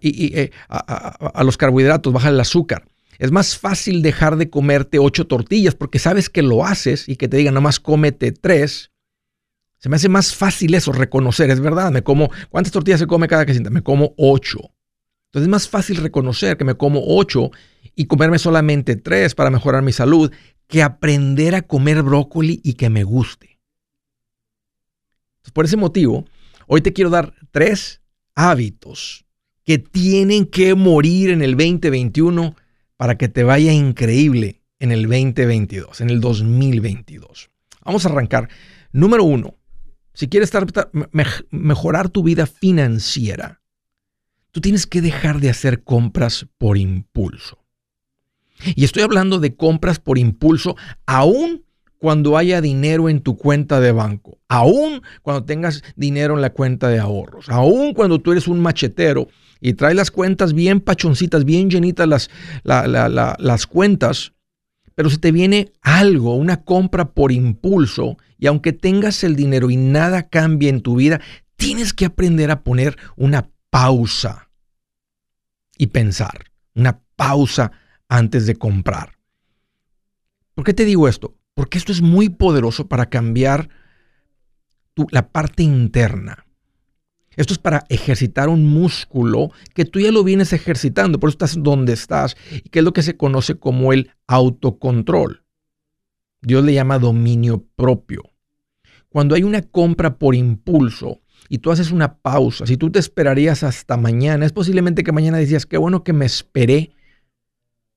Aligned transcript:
y, 0.00 0.38
eh, 0.38 0.50
a, 0.68 1.42
los 1.44 1.56
carbohidratos, 1.56 2.12
bájale 2.12 2.34
el 2.34 2.40
azúcar. 2.40 2.84
Es 3.18 3.30
más 3.30 3.56
fácil 3.56 4.02
dejar 4.02 4.36
de 4.36 4.50
comerte 4.50 4.98
ocho 4.98 5.26
tortillas 5.26 5.74
porque 5.74 5.98
sabes 5.98 6.28
que 6.28 6.42
lo 6.42 6.64
haces 6.64 7.08
y 7.08 7.16
que 7.16 7.28
te 7.28 7.36
digan, 7.36 7.54
nomás 7.54 7.78
cómete 7.78 8.32
tres. 8.32 8.90
Se 9.78 9.88
me 9.88 9.96
hace 9.96 10.08
más 10.08 10.34
fácil 10.34 10.74
eso, 10.74 10.92
reconocer, 10.92 11.50
es 11.50 11.60
verdad, 11.60 11.90
me 11.90 12.02
como, 12.02 12.30
¿cuántas 12.50 12.72
tortillas 12.72 13.00
se 13.00 13.06
come 13.06 13.28
cada 13.28 13.44
que 13.46 13.52
sienta? 13.52 13.70
Me 13.70 13.82
como 13.82 14.14
ocho. 14.16 14.72
Entonces 15.26 15.46
es 15.46 15.48
más 15.48 15.68
fácil 15.68 15.96
reconocer 15.96 16.56
que 16.56 16.64
me 16.64 16.74
como 16.74 17.02
ocho 17.04 17.50
y 17.94 18.04
comerme 18.06 18.38
solamente 18.38 18.96
tres 18.96 19.34
para 19.34 19.50
mejorar 19.50 19.82
mi 19.82 19.92
salud 19.92 20.30
que 20.66 20.82
aprender 20.82 21.54
a 21.54 21.62
comer 21.62 22.02
brócoli 22.02 22.60
y 22.64 22.74
que 22.74 22.90
me 22.90 23.04
guste. 23.04 23.58
por 25.52 25.64
ese 25.64 25.76
motivo, 25.76 26.24
hoy 26.66 26.80
te 26.80 26.92
quiero 26.92 27.10
dar 27.10 27.34
tres 27.50 28.00
hábitos 28.34 29.26
que 29.64 29.78
tienen 29.78 30.46
que 30.46 30.74
morir 30.74 31.30
en 31.30 31.42
el 31.42 31.56
2021 31.56 32.56
para 32.96 33.18
que 33.18 33.28
te 33.28 33.42
vaya 33.42 33.72
increíble 33.72 34.62
en 34.78 34.92
el 34.92 35.02
2022, 35.02 36.00
en 36.00 36.10
el 36.10 36.20
2022. 36.20 37.50
Vamos 37.84 38.06
a 38.06 38.08
arrancar. 38.08 38.48
Número 38.92 39.24
uno, 39.24 39.56
si 40.14 40.28
quieres 40.28 40.50
mejorar 41.50 42.10
tu 42.10 42.22
vida 42.22 42.46
financiera, 42.46 43.62
tú 44.50 44.60
tienes 44.60 44.86
que 44.86 45.00
dejar 45.00 45.40
de 45.40 45.50
hacer 45.50 45.82
compras 45.84 46.46
por 46.58 46.76
impulso. 46.76 47.61
Y 48.74 48.84
estoy 48.84 49.02
hablando 49.02 49.38
de 49.38 49.54
compras 49.54 49.98
por 49.98 50.18
impulso, 50.18 50.76
aún 51.06 51.64
cuando 51.98 52.36
haya 52.36 52.60
dinero 52.60 53.08
en 53.08 53.20
tu 53.20 53.36
cuenta 53.36 53.78
de 53.78 53.92
banco, 53.92 54.38
aún 54.48 55.02
cuando 55.22 55.44
tengas 55.44 55.84
dinero 55.94 56.34
en 56.34 56.40
la 56.40 56.50
cuenta 56.50 56.88
de 56.88 56.98
ahorros, 56.98 57.48
aún 57.48 57.94
cuando 57.94 58.18
tú 58.18 58.32
eres 58.32 58.48
un 58.48 58.60
machetero 58.60 59.28
y 59.60 59.74
traes 59.74 59.94
las 59.94 60.10
cuentas 60.10 60.52
bien 60.52 60.80
pachoncitas, 60.80 61.44
bien 61.44 61.70
llenitas 61.70 62.08
las, 62.08 62.28
las 62.64 63.66
cuentas, 63.68 64.32
pero 64.96 65.10
se 65.10 65.18
te 65.18 65.30
viene 65.30 65.72
algo, 65.80 66.34
una 66.34 66.64
compra 66.64 67.12
por 67.12 67.30
impulso, 67.30 68.16
y 68.36 68.48
aunque 68.48 68.72
tengas 68.72 69.22
el 69.22 69.36
dinero 69.36 69.70
y 69.70 69.76
nada 69.76 70.28
cambie 70.28 70.70
en 70.70 70.80
tu 70.80 70.96
vida, 70.96 71.20
tienes 71.54 71.92
que 71.92 72.06
aprender 72.06 72.50
a 72.50 72.64
poner 72.64 72.96
una 73.14 73.48
pausa 73.70 74.50
y 75.78 75.86
pensar, 75.86 76.46
una 76.74 77.00
pausa 77.14 77.70
antes 78.12 78.44
de 78.44 78.56
comprar. 78.56 79.16
¿Por 80.54 80.64
qué 80.66 80.74
te 80.74 80.84
digo 80.84 81.08
esto? 81.08 81.34
Porque 81.54 81.78
esto 81.78 81.92
es 81.92 82.02
muy 82.02 82.28
poderoso 82.28 82.86
para 82.86 83.06
cambiar 83.06 83.70
la 85.10 85.28
parte 85.28 85.62
interna. 85.62 86.44
Esto 87.36 87.54
es 87.54 87.58
para 87.58 87.86
ejercitar 87.88 88.50
un 88.50 88.66
músculo 88.66 89.50
que 89.72 89.86
tú 89.86 89.98
ya 89.98 90.12
lo 90.12 90.24
vienes 90.24 90.52
ejercitando, 90.52 91.18
por 91.18 91.30
eso 91.30 91.36
estás 91.36 91.62
donde 91.62 91.94
estás, 91.94 92.36
y 92.50 92.68
que 92.68 92.80
es 92.80 92.84
lo 92.84 92.92
que 92.92 93.02
se 93.02 93.16
conoce 93.16 93.54
como 93.54 93.94
el 93.94 94.10
autocontrol. 94.26 95.44
Dios 96.42 96.62
le 96.64 96.74
llama 96.74 96.98
dominio 96.98 97.64
propio. 97.76 98.24
Cuando 99.08 99.34
hay 99.34 99.42
una 99.42 99.62
compra 99.62 100.18
por 100.18 100.34
impulso 100.34 101.22
y 101.48 101.58
tú 101.58 101.70
haces 101.70 101.90
una 101.90 102.18
pausa, 102.18 102.66
si 102.66 102.76
tú 102.76 102.90
te 102.90 102.98
esperarías 102.98 103.62
hasta 103.62 103.96
mañana, 103.96 104.44
es 104.44 104.52
posiblemente 104.52 105.02
que 105.02 105.12
mañana 105.12 105.38
decías, 105.38 105.64
qué 105.64 105.78
bueno 105.78 106.04
que 106.04 106.12
me 106.12 106.26
esperé 106.26 106.92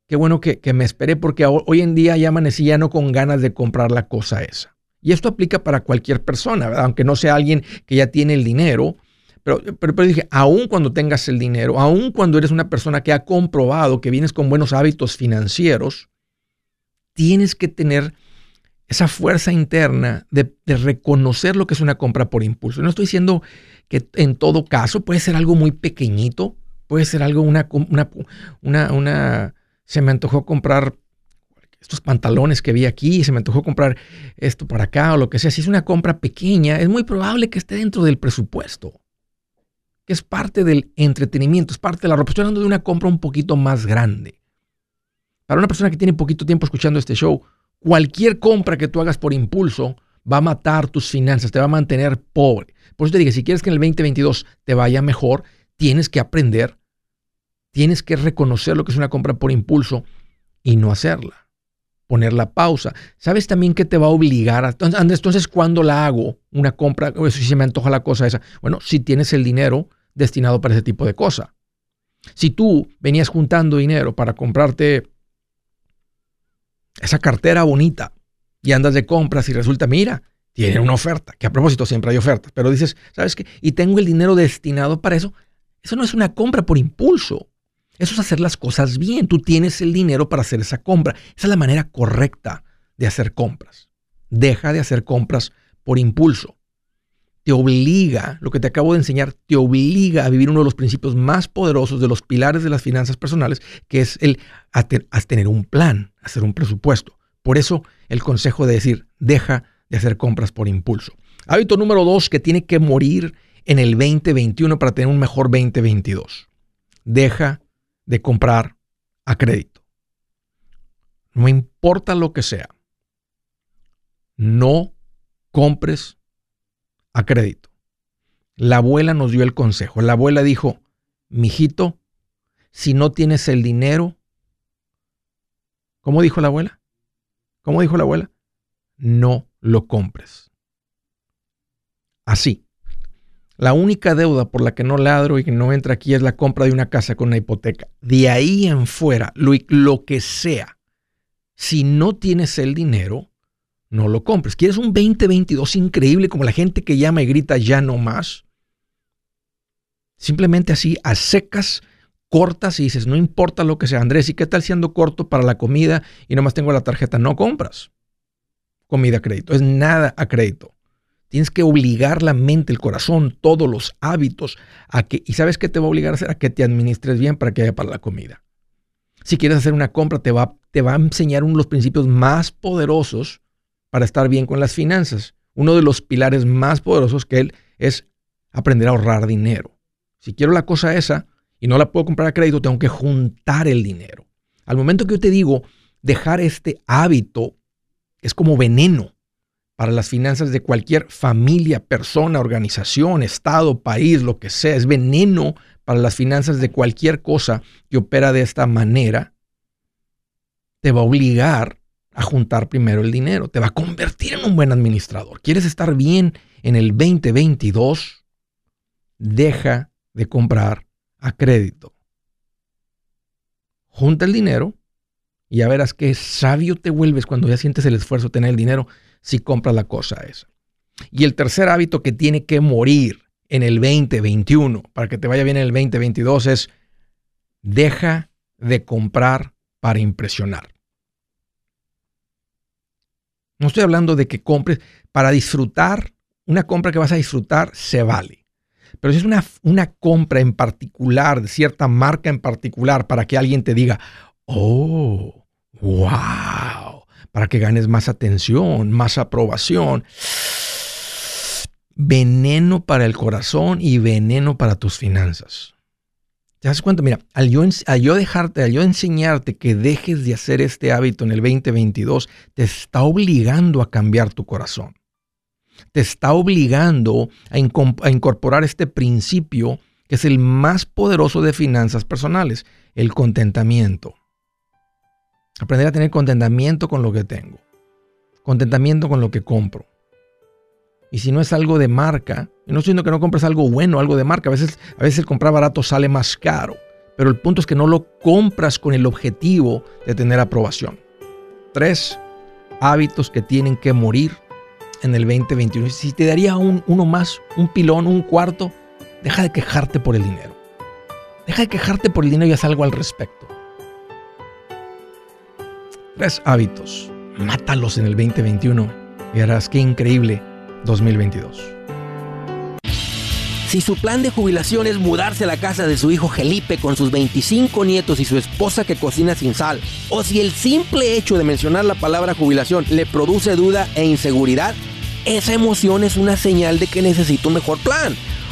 qué 0.08 0.16
bueno 0.16 0.40
que, 0.40 0.60
me 0.74 0.86
esperé 0.86 1.16
porque 1.16 1.46
hoy 1.46 1.82
en 1.82 1.96
día 1.96 2.18
ya 2.18 2.30
amanecí 2.30 2.66
ya 2.66 2.78
no 2.78 2.90
con 2.90 3.12
ganas 3.12 3.42
de 3.42 3.54
comprar 3.54 3.92
la 3.92 4.08
cosa 4.08 4.44
esa. 4.44 4.76
Y 5.02 5.12
esto 5.12 5.30
aplica 5.30 5.64
para 5.64 5.82
cualquier 5.82 6.24
persona, 6.24 6.68
aunque 6.78 7.04
no 7.04 7.16
sea 7.16 7.36
alguien 7.36 7.64
que 7.86 7.96
ya 7.96 8.08
tiene 8.08 8.34
el 8.34 8.44
dinero. 8.44 8.96
Pero, 9.44 9.62
pero, 9.78 10.04
dije, 10.04 10.28
aún 10.32 10.68
cuando 10.68 10.92
tengas 10.94 11.28
el 11.28 11.38
dinero, 11.38 11.80
aún 11.80 12.12
cuando 12.12 12.40
eres 12.40 12.50
una 12.50 12.70
persona 12.70 13.04
que 13.04 13.14
ha 13.14 13.26
comprobado 13.26 14.02
que 14.02 14.10
vienes 14.10 14.34
con 14.34 14.50
buenos 14.50 14.74
hábitos 14.74 15.18
financieros, 15.18 16.10
tienes 17.14 17.54
que 17.54 17.68
tener 17.68 18.16
esa 18.88 19.08
fuerza 19.08 19.52
interna 19.52 20.26
de, 20.32 20.52
reconocer 20.66 21.56
lo 21.56 21.68
que 21.68 21.76
es 21.76 21.82
una 21.82 21.96
compra 21.96 22.30
por 22.30 22.44
impulso. 22.44 22.82
No 22.82 22.90
estoy 22.90 23.04
diciendo 23.04 23.44
que 23.88 24.08
en 24.14 24.36
todo 24.36 24.66
caso 24.66 25.02
puede 25.02 25.20
ser 25.20 25.36
algo 25.36 25.56
muy 25.56 25.72
pequeñito, 25.72 26.56
puede 26.88 27.06
ser 27.06 27.22
algo, 27.22 27.42
una, 27.42 27.68
una 28.62 29.55
se 29.86 30.02
me 30.02 30.12
antojó 30.12 30.46
comprar 30.46 30.96
estos 31.80 32.02
pantalones 32.02 32.62
que 32.62 32.74
vi 32.74 32.86
aquí, 32.86 33.24
se 33.24 33.32
me 33.32 33.38
antojó 33.38 33.62
comprar 33.62 33.96
esto 34.38 34.68
para 34.68 34.86
acá 34.86 35.14
o 35.14 35.18
lo 35.18 35.30
que 35.30 35.40
sea. 35.40 35.52
Si 35.52 35.62
es 35.62 35.68
una 35.68 35.86
compra 35.86 36.20
pequeña, 36.20 36.80
es 36.80 36.90
muy 36.90 37.04
probable 37.04 37.50
que 37.50 37.60
esté 37.60 37.76
dentro 37.76 38.04
del 38.04 38.18
presupuesto, 38.18 39.00
que 40.06 40.14
es 40.14 40.24
parte 40.24 40.64
del 40.64 40.92
entretenimiento, 40.96 41.74
es 41.74 41.78
parte 41.78 42.04
de 42.04 42.08
la 42.10 42.16
ropa. 42.16 42.32
Estoy 42.32 42.44
hablando 42.44 42.62
de 42.62 42.68
una 42.68 42.84
compra 42.84 43.08
un 43.08 43.20
poquito 43.20 43.56
más 43.56 43.86
grande. 43.86 44.40
Para 45.46 45.60
una 45.60 45.68
persona 45.68 45.92
que 45.92 45.98
tiene 45.98 46.14
poquito 46.14 46.46
tiempo 46.46 46.66
escuchando 46.66 46.98
este 46.98 47.14
show, 47.14 47.44
cualquier 47.78 48.40
compra 48.40 48.78
que 48.78 48.88
tú 48.88 49.00
hagas 49.00 49.20
por 49.20 49.34
impulso 49.34 49.96
va 50.32 50.38
a 50.38 50.42
matar 50.42 50.88
tus 50.88 51.10
finanzas, 51.12 51.52
te 51.52 51.60
va 51.60 51.66
a 51.66 51.70
mantener 51.70 52.20
pobre. 52.20 52.74
Por 52.96 53.08
eso 53.08 53.14
te 53.14 53.20
digo, 53.20 53.32
si 53.32 53.44
quieres 53.44 53.62
que 53.62 53.70
en 53.70 53.74
el 53.76 53.80
2022 53.80 54.48
te 54.64 54.74
vaya 54.74 55.04
mejor, 55.04 55.44
tienes 55.78 56.10
que 56.10 56.20
aprender 56.20 56.80
Tienes 57.76 58.04
que 58.04 58.16
reconocer 58.16 58.78
lo 58.78 58.86
que 58.86 58.94
es 58.94 58.98
una 58.98 59.10
compra 59.10 59.34
por 59.34 59.52
impulso 59.52 60.06
y 60.64 60.78
no 60.78 60.94
hacerla. 60.94 61.50
Poner 62.08 62.32
la 62.32 62.54
pausa. 62.54 62.94
¿Sabes 63.18 63.48
también 63.48 63.74
que 63.74 63.84
te 63.84 63.98
va 63.98 64.06
a 64.06 64.12
obligar 64.12 64.64
a... 64.64 64.70
Entonces, 64.70 65.50
¿cuándo 65.50 65.84
la 65.84 66.06
hago? 66.06 66.40
Una 66.54 66.72
compra, 66.72 67.12
o 67.18 67.30
si 67.30 67.44
se 67.44 67.58
me 67.58 67.66
antoja 67.66 67.90
la 67.90 68.02
cosa 68.02 68.28
esa. 68.28 68.40
Bueno, 68.62 68.80
si 68.80 69.02
tienes 69.02 69.34
el 69.34 69.44
dinero 69.44 69.90
destinado 70.14 70.62
para 70.62 70.74
ese 70.74 70.84
tipo 70.84 71.06
de 71.06 71.16
cosa. 71.16 71.54
Si 72.34 72.50
tú 72.50 72.88
venías 73.02 73.28
juntando 73.28 73.76
dinero 73.76 74.16
para 74.16 74.32
comprarte 74.36 75.10
esa 77.02 77.20
cartera 77.20 77.64
bonita 77.64 78.14
y 78.62 78.72
andas 78.72 78.94
de 78.94 79.06
compras 79.06 79.50
y 79.50 79.54
resulta, 79.54 79.86
mira, 79.86 80.24
tiene 80.54 80.80
una 80.80 80.94
oferta, 80.94 81.34
que 81.38 81.46
a 81.46 81.52
propósito 81.52 81.86
siempre 81.86 82.12
hay 82.12 82.18
ofertas, 82.18 82.54
pero 82.54 82.72
dices, 82.72 82.96
¿sabes 83.12 83.36
qué? 83.36 83.46
Y 83.60 83.74
tengo 83.74 84.00
el 84.00 84.06
dinero 84.06 84.34
destinado 84.34 85.02
para 85.02 85.18
eso. 85.18 85.34
Eso 85.84 85.98
no 85.98 86.06
es 86.06 86.14
una 86.14 86.34
compra 86.34 86.66
por 86.66 86.78
impulso. 86.78 87.50
Eso 87.98 88.14
es 88.14 88.20
hacer 88.20 88.40
las 88.40 88.58
cosas 88.58 88.98
bien. 88.98 89.28
Tú 89.28 89.40
tienes 89.40 89.82
el 89.82 89.94
dinero 89.94 90.30
para 90.30 90.42
hacer 90.42 90.60
esa 90.60 90.80
compra. 90.80 91.16
Esa 91.36 91.48
es 91.48 91.50
la 91.50 91.56
manera 91.56 91.86
correcta 91.86 92.64
de 92.98 93.08
hacer 93.08 93.34
compras. 93.34 93.90
Deja 94.30 94.74
de 94.74 94.80
hacer 94.80 95.04
compras 95.04 95.52
por 95.84 96.00
impulso. 96.00 96.58
te 97.44 97.52
obliga, 97.52 98.40
lo 98.42 98.50
que 98.50 98.60
te 98.60 98.66
acabo 98.66 98.94
de 98.94 99.00
enseñar, 99.00 99.34
te 99.34 99.56
obliga 99.56 100.26
a 100.26 100.30
vivir 100.30 100.50
uno 100.50 100.62
de 100.62 100.66
los 100.66 100.74
principios 100.74 101.16
más 101.16 101.48
poderosos 101.48 102.02
de 102.02 102.08
los 102.08 102.24
pilares 102.24 102.64
de 102.64 102.72
las 102.72 102.82
finanzas 102.82 103.18
personales, 103.18 103.62
que 103.88 104.02
es 104.02 104.18
el 104.20 104.40
a, 104.74 104.82
tener 104.82 105.48
un 105.48 105.64
plan, 105.64 106.12
hacer 106.24 106.44
un 106.44 106.56
presupuesto. 106.56 107.20
Por 107.44 107.60
eso 107.60 107.84
el 108.10 108.24
consejo 108.24 108.66
de 108.66 108.74
decir, 108.74 109.08
deja 109.20 109.64
de 109.90 109.98
hacer 109.98 110.18
compras 110.18 110.52
por 110.52 110.68
impulso. 110.68 111.14
Hábito 111.46 111.78
número 111.78 112.04
dos 112.04 112.32
que 112.32 112.40
tiene 112.40 112.66
que 112.66 112.80
morir 112.80 113.36
en 113.66 113.78
el 113.78 113.92
2021 113.92 114.80
para 114.80 114.94
tener 114.94 115.08
un 115.08 115.20
mejor 115.20 115.52
2022. 115.52 116.50
Deja 117.04 117.62
de 118.06 118.22
comprar 118.22 118.78
a 119.26 119.38
crédito. 119.38 119.84
No 121.34 121.48
importa 121.48 122.16
lo 122.16 122.34
que 122.34 122.44
sea. 122.44 122.70
No 124.38 124.94
compres 125.52 126.18
a 127.14 127.26
crédito. 127.26 127.70
La 128.56 128.78
abuela 128.78 129.14
nos 129.14 129.32
dio 129.32 129.44
el 129.44 129.54
consejo. 129.54 130.02
La 130.02 130.14
abuela 130.14 130.44
dijo, 130.44 130.80
mijito, 131.30 132.00
si 132.72 132.94
no 132.94 133.12
tienes 133.12 133.48
el 133.48 133.64
dinero, 133.64 134.18
¿cómo 136.02 136.22
dijo 136.22 136.42
la 136.42 136.48
abuela? 136.48 136.80
¿Cómo 137.62 137.82
dijo 137.82 137.98
la 137.98 138.04
abuela? 138.04 138.32
No 138.98 139.50
lo 139.60 139.88
compres. 139.88 140.52
Así. 142.26 142.65
La 143.58 143.74
única 143.74 144.16
deuda 144.16 144.50
por 144.50 144.62
la 144.62 144.76
que 144.76 144.84
no 144.84 144.98
ladro 144.98 145.40
y 145.40 145.44
que 145.44 145.52
no 145.52 145.72
entra 145.72 145.94
aquí 145.94 146.14
es 146.14 146.22
la 146.22 146.36
compra 146.36 146.66
de 146.66 146.72
una 146.72 146.90
casa 146.90 147.16
con 147.16 147.30
una 147.30 147.38
hipoteca. 147.38 147.88
De 148.02 148.30
ahí 148.30 148.68
en 148.68 148.86
fuera, 148.86 149.32
lo, 149.36 149.54
lo 149.70 150.04
que 150.04 150.20
sea, 150.20 150.78
si 151.56 151.84
no 151.84 152.16
tienes 152.16 152.60
el 152.60 152.74
dinero, 152.74 153.32
no 153.90 154.10
lo 154.10 154.24
compres. 154.24 154.56
¿Quieres 154.56 154.78
un 154.78 154.94
2022 154.94 155.76
increíble 155.78 156.28
como 156.28 156.44
la 156.44 156.52
gente 156.52 156.84
que 156.84 156.98
llama 156.98 157.22
y 157.22 157.28
grita 157.28 157.58
ya 157.58 157.80
no 157.80 157.98
más? 157.98 158.44
Simplemente 160.18 160.74
así, 160.74 160.98
a 161.04 161.16
secas, 161.16 161.82
cortas 162.30 162.80
y 162.80 162.84
dices, 162.84 163.08
no 163.08 163.16
importa 163.16 163.64
lo 163.64 163.78
que 163.78 163.88
sea, 163.88 164.02
Andrés, 164.02 164.28
¿y 164.28 164.34
qué 164.34 164.48
tal 164.48 164.64
siendo 164.64 164.94
corto 164.94 165.30
para 165.30 165.44
la 165.44 165.58
comida 165.58 166.04
y 166.28 166.36
nomás 166.36 166.54
tengo 166.54 166.74
la 166.74 166.82
tarjeta? 166.82 167.20
No 167.20 167.36
compras 167.36 167.92
comida 168.88 169.18
a 169.18 169.22
crédito, 169.22 169.54
es 169.54 169.62
nada 169.62 170.14
a 170.18 170.28
crédito. 170.28 170.75
Tienes 171.30 171.52
que 171.52 171.64
obligar 171.64 172.24
la 172.24 172.34
mente, 172.34 172.72
el 172.72 172.80
corazón, 172.80 173.38
todos 173.42 173.70
los 173.70 173.96
hábitos 174.00 174.58
a 174.88 175.04
que, 175.04 175.24
y 175.26 175.34
sabes 175.34 175.58
qué 175.58 175.70
te 175.70 175.80
va 175.80 175.86
a 175.86 175.90
obligar 175.90 176.14
a 176.14 176.16
hacer, 176.16 176.30
a 176.30 176.36
que 176.36 176.50
te 176.50 176.64
administres 176.64 177.20
bien 177.20 177.36
para 177.36 177.54
que 177.54 177.64
haya 177.64 177.76
para 177.76 177.90
la 177.90 178.00
comida. 178.00 178.44
Si 179.24 179.38
quieres 179.38 179.58
hacer 179.58 179.74
una 179.74 179.92
compra, 179.92 180.20
te 180.20 180.32
va, 180.32 180.56
te 180.72 180.82
va 180.82 180.94
a 180.94 180.98
enseñar 180.98 181.44
uno 181.44 181.54
de 181.54 181.58
los 181.58 181.68
principios 181.68 182.08
más 182.08 182.52
poderosos 182.52 183.42
para 183.90 184.06
estar 184.06 184.30
bien 184.30 184.46
con 184.46 184.60
las 184.60 184.74
finanzas. 184.74 185.34
Uno 185.56 185.76
de 185.76 185.82
los 185.82 186.02
pilares 186.02 186.46
más 186.46 186.82
poderosos 186.82 187.26
que 187.26 187.40
él 187.40 187.54
es 187.78 188.06
aprender 188.52 188.88
a 188.88 188.92
ahorrar 188.92 189.26
dinero. 189.26 189.80
Si 190.20 190.34
quiero 190.34 190.54
la 190.54 190.66
cosa 190.66 190.96
esa 190.96 191.28
y 191.60 191.68
no 191.68 191.78
la 191.78 191.92
puedo 191.92 192.06
comprar 192.06 192.28
a 192.28 192.34
crédito, 192.34 192.62
tengo 192.62 192.78
que 192.78 192.88
juntar 192.88 193.68
el 193.68 193.82
dinero. 193.84 194.28
Al 194.66 194.78
momento 194.78 195.08
que 195.08 195.16
yo 195.16 195.20
te 195.20 195.30
digo 195.30 195.64
dejar 196.02 196.40
este 196.40 196.84
hábito, 196.86 197.58
es 198.22 198.36
como 198.36 198.58
veneno 198.58 199.15
para 199.76 199.92
las 199.92 200.10
finanzas 200.10 200.52
de 200.52 200.62
cualquier 200.62 201.08
familia, 201.10 201.84
persona, 201.84 202.40
organización, 202.40 203.24
estado, 203.24 203.82
país, 203.82 204.22
lo 204.22 204.40
que 204.40 204.50
sea. 204.50 204.76
Es 204.76 204.86
veneno 204.86 205.56
para 205.84 206.00
las 206.00 206.16
finanzas 206.16 206.60
de 206.60 206.72
cualquier 206.72 207.22
cosa 207.22 207.62
que 207.90 207.98
opera 207.98 208.32
de 208.32 208.42
esta 208.42 208.68
manera. 208.68 209.34
Te 210.80 210.92
va 210.92 211.02
a 211.02 211.06
obligar 211.06 211.80
a 212.14 212.22
juntar 212.22 212.70
primero 212.70 213.02
el 213.02 213.12
dinero. 213.12 213.50
Te 213.50 213.60
va 213.60 213.68
a 213.68 213.72
convertir 213.72 214.34
en 214.34 214.46
un 214.46 214.56
buen 214.56 214.72
administrador. 214.72 215.42
¿Quieres 215.42 215.66
estar 215.66 215.94
bien 215.96 216.34
en 216.64 216.78
el 216.78 216.92
2022? 216.92 218.26
Deja 219.18 219.92
de 220.14 220.26
comprar 220.28 220.88
a 221.20 221.34
crédito. 221.34 221.94
Junta 223.88 224.26
el 224.26 224.32
dinero 224.32 224.74
y 225.50 225.58
ya 225.58 225.68
verás 225.68 225.94
qué 225.94 226.14
sabio 226.16 226.76
te 226.76 226.90
vuelves 226.90 227.26
cuando 227.26 227.48
ya 227.48 227.58
sientes 227.58 227.86
el 227.86 227.94
esfuerzo 227.96 228.28
de 228.28 228.32
tener 228.32 228.50
el 228.50 228.56
dinero 228.56 228.88
si 229.26 229.40
compras 229.40 229.74
la 229.74 229.86
cosa 229.86 230.18
esa. 230.30 230.48
Y 231.10 231.24
el 231.24 231.34
tercer 231.34 231.68
hábito 231.68 232.04
que 232.04 232.12
tiene 232.12 232.46
que 232.46 232.62
morir 232.62 233.24
en 233.50 233.64
el 233.64 233.82
2021 233.82 234.84
para 234.94 235.08
que 235.08 235.18
te 235.18 235.28
vaya 235.28 235.44
bien 235.44 235.58
en 235.58 235.64
el 235.64 235.74
2022 235.74 236.46
es 236.46 236.70
deja 237.64 238.30
de 238.60 238.86
comprar 238.86 239.54
para 239.80 240.00
impresionar. 240.00 240.70
No 243.58 243.68
estoy 243.68 243.82
hablando 243.82 244.16
de 244.16 244.28
que 244.28 244.44
compres 244.44 244.80
para 245.12 245.32
disfrutar. 245.32 246.14
Una 246.46 246.68
compra 246.68 246.92
que 246.92 247.00
vas 247.00 247.12
a 247.12 247.16
disfrutar 247.16 247.72
se 247.74 248.04
vale. 248.04 248.46
Pero 249.00 249.12
si 249.12 249.18
es 249.18 249.26
una, 249.26 249.44
una 249.64 249.92
compra 249.94 250.40
en 250.40 250.54
particular, 250.54 251.42
de 251.42 251.48
cierta 251.48 251.88
marca 251.88 252.30
en 252.30 252.40
particular, 252.40 253.08
para 253.08 253.26
que 253.26 253.40
alguien 253.40 253.64
te 253.64 253.74
diga, 253.74 254.00
oh, 254.46 255.48
wow, 255.82 256.95
para 257.36 257.48
que 257.48 257.60
ganes 257.60 257.90
más 257.90 258.08
atención, 258.08 258.94
más 258.94 259.18
aprobación. 259.18 260.06
Veneno 261.94 262.86
para 262.86 263.04
el 263.04 263.18
corazón 263.18 263.80
y 263.82 263.98
veneno 263.98 264.58
para 264.58 264.76
tus 264.76 264.98
finanzas. 264.98 265.74
¿Te 266.62 266.70
das 266.70 266.82
cuenta? 266.82 267.04
Mira, 267.04 267.20
al 267.34 267.50
yo, 267.50 268.16
dejarte, 268.16 268.64
al 268.64 268.72
yo 268.72 268.84
enseñarte 268.84 269.58
que 269.58 269.76
dejes 269.76 270.24
de 270.24 270.34
hacer 270.34 270.62
este 270.62 270.94
hábito 270.94 271.26
en 271.26 271.34
el 271.34 271.42
2022, 271.42 272.30
te 272.54 272.64
está 272.64 273.04
obligando 273.04 273.82
a 273.82 273.92
cambiar 273.92 274.34
tu 274.34 274.46
corazón. 274.46 274.96
Te 275.92 276.00
está 276.00 276.32
obligando 276.32 277.28
a, 277.50 277.58
a 277.58 278.10
incorporar 278.10 278.64
este 278.64 278.88
principio 278.88 279.78
que 280.08 280.16
es 280.16 280.24
el 280.24 280.40
más 280.40 280.86
poderoso 280.86 281.42
de 281.42 281.52
finanzas 281.52 282.06
personales, 282.06 282.66
el 282.94 283.14
contentamiento. 283.14 284.16
Aprender 285.60 285.88
a 285.88 285.92
tener 285.94 286.10
contentamiento 286.10 286.90
con 286.90 287.02
lo 287.02 287.14
que 287.14 287.24
tengo. 287.24 287.60
Contentamiento 288.44 289.08
con 289.08 289.22
lo 289.22 289.32
que 289.32 289.42
compro. 289.42 289.86
Y 291.12 291.20
si 291.20 291.32
no 291.32 291.40
es 291.40 291.54
algo 291.54 291.80
de 291.80 291.88
marca, 291.88 292.50
y 292.68 292.74
no 292.74 292.80
estoy 292.80 292.92
diciendo 292.92 293.04
que 293.04 293.12
no 293.12 293.22
compres 293.22 293.46
algo 293.46 293.70
bueno, 293.70 294.02
algo 294.02 294.18
de 294.18 294.26
marca, 294.26 294.50
a 294.50 294.52
veces, 294.52 294.78
a 295.00 295.04
veces 295.04 295.20
el 295.20 295.26
comprar 295.26 295.54
barato 295.54 295.82
sale 295.82 296.10
más 296.10 296.36
caro, 296.36 296.76
pero 297.16 297.30
el 297.30 297.40
punto 297.40 297.62
es 297.62 297.66
que 297.66 297.76
no 297.76 297.88
lo 297.88 298.06
compras 298.20 298.78
con 298.78 298.94
el 298.94 299.06
objetivo 299.06 299.82
de 300.06 300.14
tener 300.14 300.42
aprobación. 300.42 301.00
Tres 301.74 302.20
hábitos 302.82 303.30
que 303.30 303.42
tienen 303.42 303.78
que 303.78 303.94
morir 303.94 304.34
en 305.04 305.16
el 305.16 305.26
2021. 305.26 305.90
Si 305.90 306.12
te 306.12 306.26
daría 306.26 306.58
un, 306.58 306.84
uno 306.88 307.06
más, 307.06 307.40
un 307.56 307.72
pilón, 307.72 308.08
un 308.08 308.24
cuarto, 308.24 308.74
deja 309.24 309.44
de 309.44 309.54
quejarte 309.54 310.02
por 310.02 310.18
el 310.18 310.24
dinero. 310.24 310.54
Deja 311.48 311.62
de 311.62 311.70
quejarte 311.70 312.10
por 312.10 312.26
el 312.26 312.32
dinero 312.32 312.50
y 312.50 312.54
haz 312.54 312.66
algo 312.66 312.84
al 312.84 312.92
respecto. 312.92 313.55
Tres 316.18 316.42
hábitos. 316.46 317.12
Mátalos 317.38 317.98
en 317.98 318.06
el 318.06 318.16
2021 318.16 318.90
y 319.34 319.42
harás 319.42 319.68
qué 319.68 319.80
increíble 319.80 320.42
2022. 320.86 321.62
Si 323.68 323.82
su 323.82 323.98
plan 323.98 324.24
de 324.24 324.30
jubilación 324.30 324.88
es 324.88 324.98
mudarse 324.98 325.44
a 325.44 325.48
la 325.48 325.58
casa 325.58 325.86
de 325.86 325.98
su 325.98 326.12
hijo 326.12 326.30
Felipe 326.30 326.78
con 326.78 326.96
sus 326.96 327.12
25 327.12 327.84
nietos 327.84 328.22
y 328.22 328.26
su 328.26 328.38
esposa 328.38 328.86
que 328.86 328.96
cocina 328.96 329.36
sin 329.36 329.54
sal, 329.54 329.82
o 330.08 330.24
si 330.24 330.40
el 330.40 330.54
simple 330.54 331.18
hecho 331.18 331.38
de 331.38 331.44
mencionar 331.44 331.84
la 331.84 331.96
palabra 331.96 332.34
jubilación 332.34 332.86
le 332.90 333.06
produce 333.06 333.58
duda 333.58 333.90
e 333.96 334.06
inseguridad, 334.06 334.74
esa 335.26 335.52
emoción 335.52 336.06
es 336.06 336.16
una 336.16 336.38
señal 336.38 336.80
de 336.80 336.88
que 336.88 337.02
necesita 337.02 337.50
un 337.50 337.56
mejor 337.56 337.78
plan. 337.80 338.16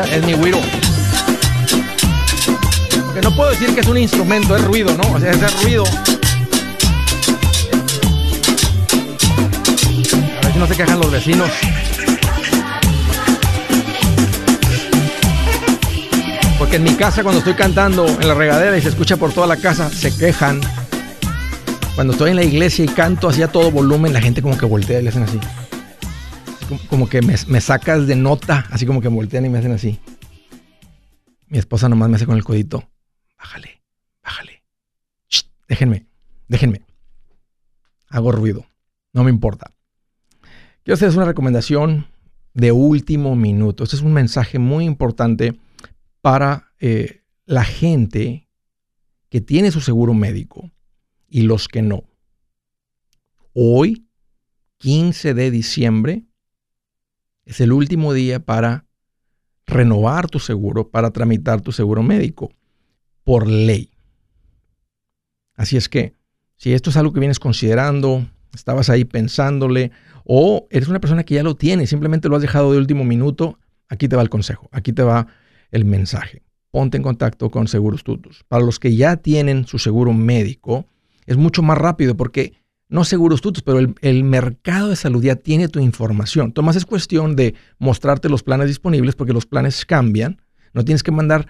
es 0.00 0.24
mi 0.24 0.32
güiro. 0.32 0.58
Que 3.12 3.20
no 3.20 3.34
puedo 3.36 3.50
decir 3.50 3.74
que 3.74 3.80
es 3.80 3.86
un 3.86 3.98
instrumento, 3.98 4.56
es 4.56 4.64
ruido, 4.64 4.90
¿no? 4.96 5.12
O 5.12 5.20
sea, 5.20 5.32
es 5.32 5.62
ruido. 5.62 5.84
A 10.34 10.40
ver 10.40 10.52
si 10.52 10.58
no 10.58 10.66
se 10.66 10.76
quejan 10.76 10.98
los 10.98 11.10
vecinos. 11.10 11.50
Porque 16.58 16.76
en 16.76 16.84
mi 16.84 16.94
casa 16.94 17.22
cuando 17.22 17.40
estoy 17.40 17.54
cantando 17.54 18.06
en 18.06 18.28
la 18.28 18.34
regadera 18.34 18.78
y 18.78 18.80
se 18.80 18.88
escucha 18.88 19.18
por 19.18 19.34
toda 19.34 19.46
la 19.46 19.58
casa, 19.58 19.90
se 19.90 20.16
quejan. 20.16 20.62
Cuando 21.94 22.14
estoy 22.14 22.30
en 22.30 22.36
la 22.36 22.44
iglesia 22.44 22.86
y 22.86 22.88
canto 22.88 23.28
así 23.28 23.42
a 23.42 23.48
todo 23.48 23.70
volumen, 23.70 24.14
la 24.14 24.22
gente 24.22 24.40
como 24.40 24.56
que 24.56 24.64
voltea 24.64 25.00
y 25.00 25.02
le 25.02 25.10
hacen 25.10 25.24
así 25.24 25.38
como, 26.88 27.08
que 27.08 27.22
me, 27.22 27.60
sacas 27.60 28.06
de 28.06 28.16
nota, 28.16 28.66
así 28.70 28.86
como 28.86 29.00
que 29.00 29.08
me 29.08 29.16
voltean 29.16 29.46
y 29.46 29.48
me 29.48 29.58
hacen 29.58 29.72
así. 29.72 29.98
Mi 31.48 31.58
esposa 31.58 31.88
nomás 31.88 32.08
me 32.08 32.16
hace 32.16 32.26
con 32.26 32.36
el 32.36 32.44
codito. 32.44 32.88
Bájale, 33.38 33.82
bájale. 34.22 34.62
déjenme, 35.68 36.06
déjenme. 36.48 36.82
Hago 38.08 38.32
ruido. 38.32 38.66
No 39.12 39.24
me 39.24 39.30
importa. 39.30 39.72
Quiero 40.82 40.94
hacerles 40.94 41.16
una 41.16 41.26
recomendación 41.26 42.06
de 42.54 42.72
último 42.72 43.36
minuto. 43.36 43.84
Este 43.84 43.96
es 43.96 44.02
un 44.02 44.12
mensaje 44.12 44.58
muy 44.58 44.84
importante 44.84 45.58
para 46.20 46.72
eh, 46.80 47.22
la 47.46 47.64
gente 47.64 48.48
que 49.28 49.40
tiene 49.40 49.70
su 49.70 49.80
seguro 49.80 50.14
médico 50.14 50.70
y 51.28 51.42
los 51.42 51.68
que 51.68 51.82
no. 51.82 52.04
Hoy, 53.54 54.08
15 54.78 55.34
de 55.34 55.50
diciembre, 55.50 56.26
es 57.44 57.60
el 57.60 57.72
último 57.72 58.12
día 58.12 58.40
para 58.40 58.86
renovar 59.66 60.28
tu 60.28 60.38
seguro, 60.38 60.88
para 60.88 61.10
tramitar 61.10 61.60
tu 61.60 61.72
seguro 61.72 62.02
médico, 62.02 62.52
por 63.24 63.46
ley. 63.46 63.90
Así 65.54 65.76
es 65.76 65.88
que, 65.88 66.14
si 66.56 66.72
esto 66.72 66.90
es 66.90 66.96
algo 66.96 67.12
que 67.12 67.20
vienes 67.20 67.38
considerando, 67.38 68.26
estabas 68.54 68.90
ahí 68.90 69.04
pensándole, 69.04 69.90
o 70.24 70.66
eres 70.70 70.88
una 70.88 71.00
persona 71.00 71.24
que 71.24 71.34
ya 71.34 71.42
lo 71.42 71.56
tiene, 71.56 71.86
simplemente 71.86 72.28
lo 72.28 72.36
has 72.36 72.42
dejado 72.42 72.72
de 72.72 72.78
último 72.78 73.04
minuto, 73.04 73.58
aquí 73.88 74.08
te 74.08 74.16
va 74.16 74.22
el 74.22 74.30
consejo, 74.30 74.68
aquí 74.72 74.92
te 74.92 75.02
va 75.02 75.26
el 75.70 75.84
mensaje. 75.84 76.42
Ponte 76.70 76.96
en 76.96 77.02
contacto 77.02 77.50
con 77.50 77.68
Seguros 77.68 78.02
Tutus. 78.02 78.44
Para 78.48 78.64
los 78.64 78.78
que 78.78 78.96
ya 78.96 79.16
tienen 79.16 79.66
su 79.66 79.78
seguro 79.78 80.12
médico, 80.12 80.86
es 81.26 81.36
mucho 81.36 81.62
más 81.62 81.76
rápido 81.76 82.16
porque 82.16 82.54
no 82.92 83.04
seguros 83.04 83.40
tutos, 83.40 83.62
pero 83.62 83.78
el, 83.78 84.24
mercado 84.24 84.90
de 84.90 84.96
salud 84.96 85.24
ya 85.24 85.36
tiene 85.36 85.68
tu 85.68 85.80
información. 85.80 86.52
Tomás 86.52 86.76
es 86.76 86.84
cuestión 86.84 87.36
de 87.36 87.54
mostrarte 87.78 88.28
los 88.28 88.42
planes 88.42 88.68
disponibles 88.68 89.16
porque 89.16 89.32
los 89.32 89.46
planes 89.46 89.86
cambian. 89.86 90.42
No 90.74 90.84
tienes 90.84 91.02
que 91.02 91.10
mandar 91.10 91.46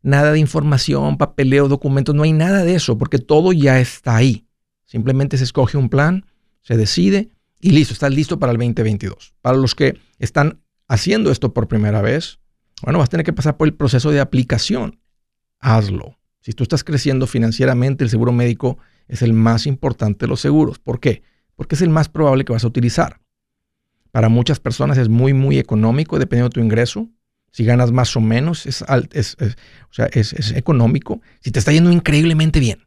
nada 0.00 0.32
de 0.32 0.38
información, 0.38 1.18
papeleo, 1.18 1.68
documentos, 1.68 2.14
no 2.14 2.22
hay 2.22 2.32
nada 2.32 2.64
de 2.64 2.74
eso 2.74 2.96
porque 2.96 3.18
todo 3.18 3.52
ya 3.52 3.78
está 3.78 4.16
ahí. 4.16 4.46
Simplemente 4.86 5.36
se 5.36 5.44
escoge 5.44 5.76
un 5.76 5.90
plan, 5.90 6.24
se 6.62 6.78
decide 6.78 7.28
y 7.60 7.72
listo, 7.72 7.92
estás 7.92 8.14
listo 8.14 8.38
para 8.38 8.52
el 8.52 8.58
2022. 8.58 9.34
Para 9.42 9.58
los 9.58 9.74
que 9.74 9.98
están 10.18 10.62
haciendo 10.88 11.30
esto 11.30 11.52
por 11.52 11.68
primera 11.68 12.00
vez, 12.00 12.38
bueno, 12.82 13.00
vas 13.00 13.08
a 13.08 13.10
tener 13.10 13.26
que 13.26 13.34
pasar 13.34 13.58
por 13.58 13.68
el 13.68 13.74
proceso 13.74 14.10
de 14.10 14.20
aplicación. 14.20 14.98
Hazlo. 15.60 16.18
Si 16.40 16.52
tú 16.52 16.62
estás 16.62 16.84
creciendo 16.84 17.26
financieramente, 17.26 18.02
el 18.02 18.08
seguro 18.08 18.32
médico 18.32 18.78
es 19.08 19.22
el 19.22 19.32
más 19.32 19.66
importante 19.66 20.26
de 20.26 20.28
los 20.28 20.40
seguros. 20.40 20.78
¿Por 20.78 21.00
qué? 21.00 21.22
Porque 21.54 21.74
es 21.74 21.82
el 21.82 21.90
más 21.90 22.08
probable 22.08 22.44
que 22.44 22.52
vas 22.52 22.64
a 22.64 22.68
utilizar. 22.68 23.20
Para 24.10 24.28
muchas 24.28 24.60
personas 24.60 24.98
es 24.98 25.08
muy, 25.08 25.32
muy 25.34 25.58
económico 25.58 26.18
dependiendo 26.18 26.48
de 26.48 26.54
tu 26.54 26.60
ingreso. 26.60 27.08
Si 27.50 27.64
ganas 27.64 27.92
más 27.92 28.16
o 28.16 28.20
menos, 28.20 28.66
es, 28.66 28.84
es, 29.12 29.36
o 29.38 29.92
sea, 29.92 30.06
es, 30.12 30.52
económico. 30.52 31.20
Si 31.40 31.50
te 31.50 31.58
está 31.58 31.72
yendo 31.72 31.90
increíblemente 31.90 32.60
bien 32.60 32.86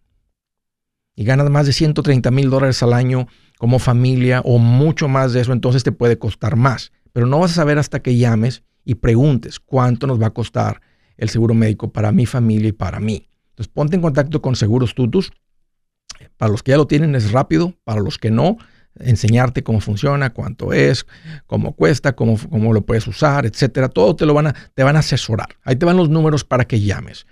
y 1.15 1.23
ganas 1.23 1.49
más 1.49 1.65
de 1.65 1.73
130 1.73 2.31
mil 2.31 2.49
dólares 2.49 2.81
al 2.83 2.93
año 2.93 3.27
como 3.57 3.79
familia 3.79 4.41
o 4.45 4.57
mucho 4.57 5.07
más 5.07 5.33
de 5.33 5.41
eso, 5.41 5.53
entonces 5.53 5.83
te 5.83 5.91
puede 5.91 6.17
costar 6.17 6.55
más. 6.55 6.91
Pero 7.13 7.25
no 7.25 7.39
vas 7.39 7.51
a 7.51 7.55
saber 7.55 7.79
hasta 7.79 8.01
que 8.01 8.17
llames 8.17 8.63
y 8.85 8.95
preguntes 8.95 9.59
cuánto 9.59 10.07
nos 10.07 10.21
va 10.21 10.27
a 10.27 10.33
costar 10.33 10.81
el 11.17 11.29
seguro 11.29 11.53
médico 11.53 11.91
para 11.91 12.11
mi 12.11 12.25
familia 12.25 12.69
y 12.69 12.73
para 12.73 12.99
mí. 12.99 13.27
Entonces 13.51 13.71
ponte 13.73 13.95
en 13.95 14.01
contacto 14.01 14.41
con 14.41 14.55
Seguros 14.55 14.95
Tutus 14.95 15.31
para 16.39 16.51
los 16.53 16.63
que 16.63 16.71
ya 16.71 16.77
lo 16.77 16.87
tienen 16.87 17.13
es 17.15 17.33
rápido, 17.33 17.75
para 17.83 17.99
los 17.99 18.17
que 18.17 18.31
no, 18.31 18.57
enseñarte 18.97 19.61
cómo 19.61 19.81
funciona, 19.81 20.29
cuánto 20.29 20.71
es, 20.71 21.05
cómo 21.45 21.73
cuesta, 21.73 22.15
cómo, 22.15 22.39
cómo 22.49 22.71
lo 22.71 22.79
puedes 22.81 23.05
usar, 23.07 23.45
etcétera. 23.45 23.89
Todo 23.89 24.15
te 24.15 24.25
lo 24.25 24.33
van 24.33 24.47
a, 24.47 24.55
te 24.73 24.83
van 24.83 24.95
a 24.95 24.99
asesorar. 24.99 25.49
Ahí 25.63 25.75
te 25.75 25.85
van 25.85 25.97
los 25.97 26.09
números 26.09 26.45
para 26.45 26.65
que 26.65 26.79
llames. 26.79 27.27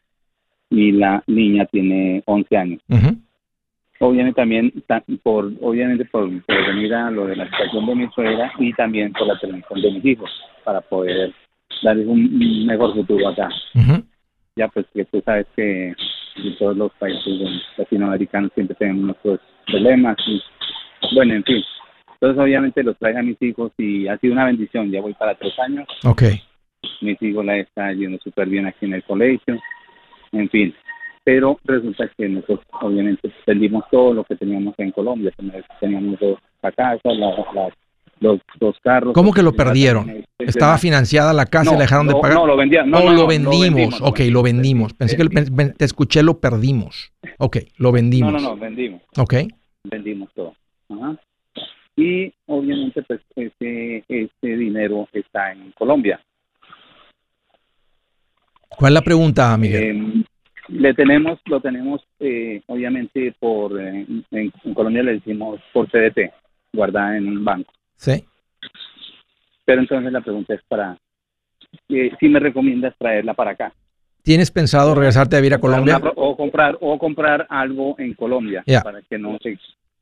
y 0.71 0.91
la 0.93 1.23
niña 1.29 1.67
tiene 1.67 2.23
11 2.27 2.57
años. 2.57 2.81
Ujú. 2.89 3.17
Obviamente 4.03 4.41
también 4.41 4.73
ta- 4.87 5.05
por 5.23 5.53
obviamente 5.61 6.07
por, 6.07 6.27
por 6.45 6.67
venir 6.69 6.95
a 6.95 7.11
lo 7.11 7.27
de 7.27 7.37
la 7.37 7.45
situación 7.45 7.85
de 7.85 7.95
mi 7.97 8.09
suegra 8.13 8.51
y 8.59 8.73
también 8.73 9.13
por 9.13 9.27
la 9.27 9.39
terminación 9.39 9.83
de 9.83 9.91
mis 9.93 10.05
hijos 10.07 10.31
para 10.65 10.81
poder 10.81 11.33
darles 11.83 12.07
un 12.07 12.65
mejor 12.67 12.95
futuro 12.95 13.29
acá. 13.29 13.51
Ya 14.57 14.69
pues 14.69 14.87
que 14.95 15.05
tú 15.05 15.23
sabes 15.25 15.47
que 15.55 15.89
en 16.37 16.59
todos 16.59 16.77
los 16.79 16.91
países 16.95 17.23
latinoamericanos 17.77 18.51
siempre 18.55 18.75
tenemos 18.77 19.05
nuestros 19.05 19.41
problemas 19.67 20.17
y 20.27 20.41
bueno 21.15 21.35
en 21.35 21.45
fin. 21.45 21.63
Entonces 22.15 22.43
obviamente 22.43 22.83
los 22.83 22.97
traje 22.97 23.19
a 23.19 23.23
mis 23.23 23.41
hijos 23.43 23.71
y 23.77 24.09
ha 24.09 24.17
sido 24.17 24.33
una 24.33 24.47
bendición. 24.47 24.91
Ya 24.91 25.03
voy 25.03 25.13
para 25.13 25.35
tres 25.35 25.59
años. 25.59 25.87
Ok. 26.07 26.23
mis 27.03 27.21
hijos 27.23 27.45
la 27.45 27.59
están 27.59 27.99
yendo 27.99 28.19
súper 28.25 28.49
bien 28.49 28.67
aquí 28.67 28.87
en 28.87 28.95
el 28.95 29.03
colegio. 29.05 29.59
En 30.33 30.49
fin 30.49 30.75
pero 31.31 31.61
resulta 31.63 32.11
que 32.17 32.29
nosotros 32.29 32.59
obviamente 32.81 33.33
perdimos 33.47 33.85
todo 33.89 34.13
lo 34.15 34.25
que 34.25 34.35
teníamos 34.35 34.75
en 34.79 34.91
Colombia 34.91 35.33
teníamos 35.79 36.19
dos, 36.19 36.41
la 36.61 36.73
casa 36.73 36.99
la, 37.05 37.29
la- 37.55 37.69
los 38.19 38.41
dos 38.59 38.77
carros 38.83 39.15
¿Cómo 39.15 39.33
que 39.33 39.41
lo 39.43 39.53
perdieron? 39.53 40.25
¿Estaba 40.41 40.77
financiada 40.77 41.33
la 41.33 41.47
casa 41.47 41.71
y 41.71 41.75
la 41.75 41.83
dejaron 41.83 42.09
de 42.09 42.15
no, 42.15 42.21
pagar? 42.21 42.37
no 42.37 42.47
lo 42.49 42.57
vendía 42.57 42.83
no, 42.83 42.99
oh, 42.99 43.05
no, 43.05 43.13
lo 43.13 43.17
no, 43.23 43.27
vendimos. 43.29 44.01
ok, 44.03 44.21
lo 44.29 44.43
vendimos. 44.43 44.93
Pensé 44.93 45.17
que 45.17 45.25
te 45.79 45.85
escuché, 45.85 46.23
lo 46.25 46.39
perdimos. 46.41 47.13
Ok, 47.39 47.59
lo 47.79 47.89
no 47.89 47.93
vendimos. 47.93 48.33
no 48.33 48.41
no 48.41 48.57
vendimos 48.57 49.01
Ok. 49.17 49.35
vendimos 49.85 50.29
todo. 50.35 50.53
Ajá. 50.91 51.17
Y 51.97 52.31
obviamente 52.47 53.03
pues 53.05 53.21
ese, 53.37 54.05
ese 54.09 54.57
dinero 54.57 55.09
está 55.13 55.53
en 55.53 55.71
Colombia. 55.79 56.21
¿Cuál 58.69 58.93
es 58.93 58.95
la 58.95 59.03
pregunta, 59.03 59.57
Miguel? 59.57 59.83
Eh, 59.83 60.25
le 60.73 60.95
tenemos, 60.95 61.39
lo 61.47 61.61
tenemos 61.61 62.01
eh, 62.19 62.63
obviamente 62.67 63.35
por, 63.39 63.81
eh, 63.81 64.07
en, 64.31 64.53
en 64.65 64.75
Colombia 64.75 65.03
le 65.03 65.15
decimos 65.15 65.61
por 65.73 65.89
CDT, 65.91 66.33
guardada 66.73 67.17
en 67.17 67.29
un 67.29 67.45
banco. 67.45 67.73
sí. 67.97 68.25
Pero 69.65 69.83
entonces 69.83 70.11
la 70.13 70.21
pregunta 70.21 70.55
es 70.55 70.61
para, 70.67 70.99
eh, 71.89 72.11
si 72.19 72.29
me 72.29 72.41
recomiendas 72.41 72.93
traerla 72.99 73.35
para 73.35 73.53
acá. 73.53 73.73
¿Tienes 74.23 74.51
pensado 74.51 74.95
regresarte 74.97 75.37
a 75.37 75.41
vivir 75.41 75.55
a 75.55 75.59
Colombia? 75.61 75.99
Una- 75.99 76.13
o 76.17 76.37
comprar 76.37 76.77
o 76.81 76.99
comprar 76.99 77.47
algo 77.49 77.95
en 77.99 78.15
Colombia 78.15 78.65
Ya. 78.67 78.81
para 78.83 79.01
que 79.03 79.17
no 79.19 79.39
se 79.41 79.59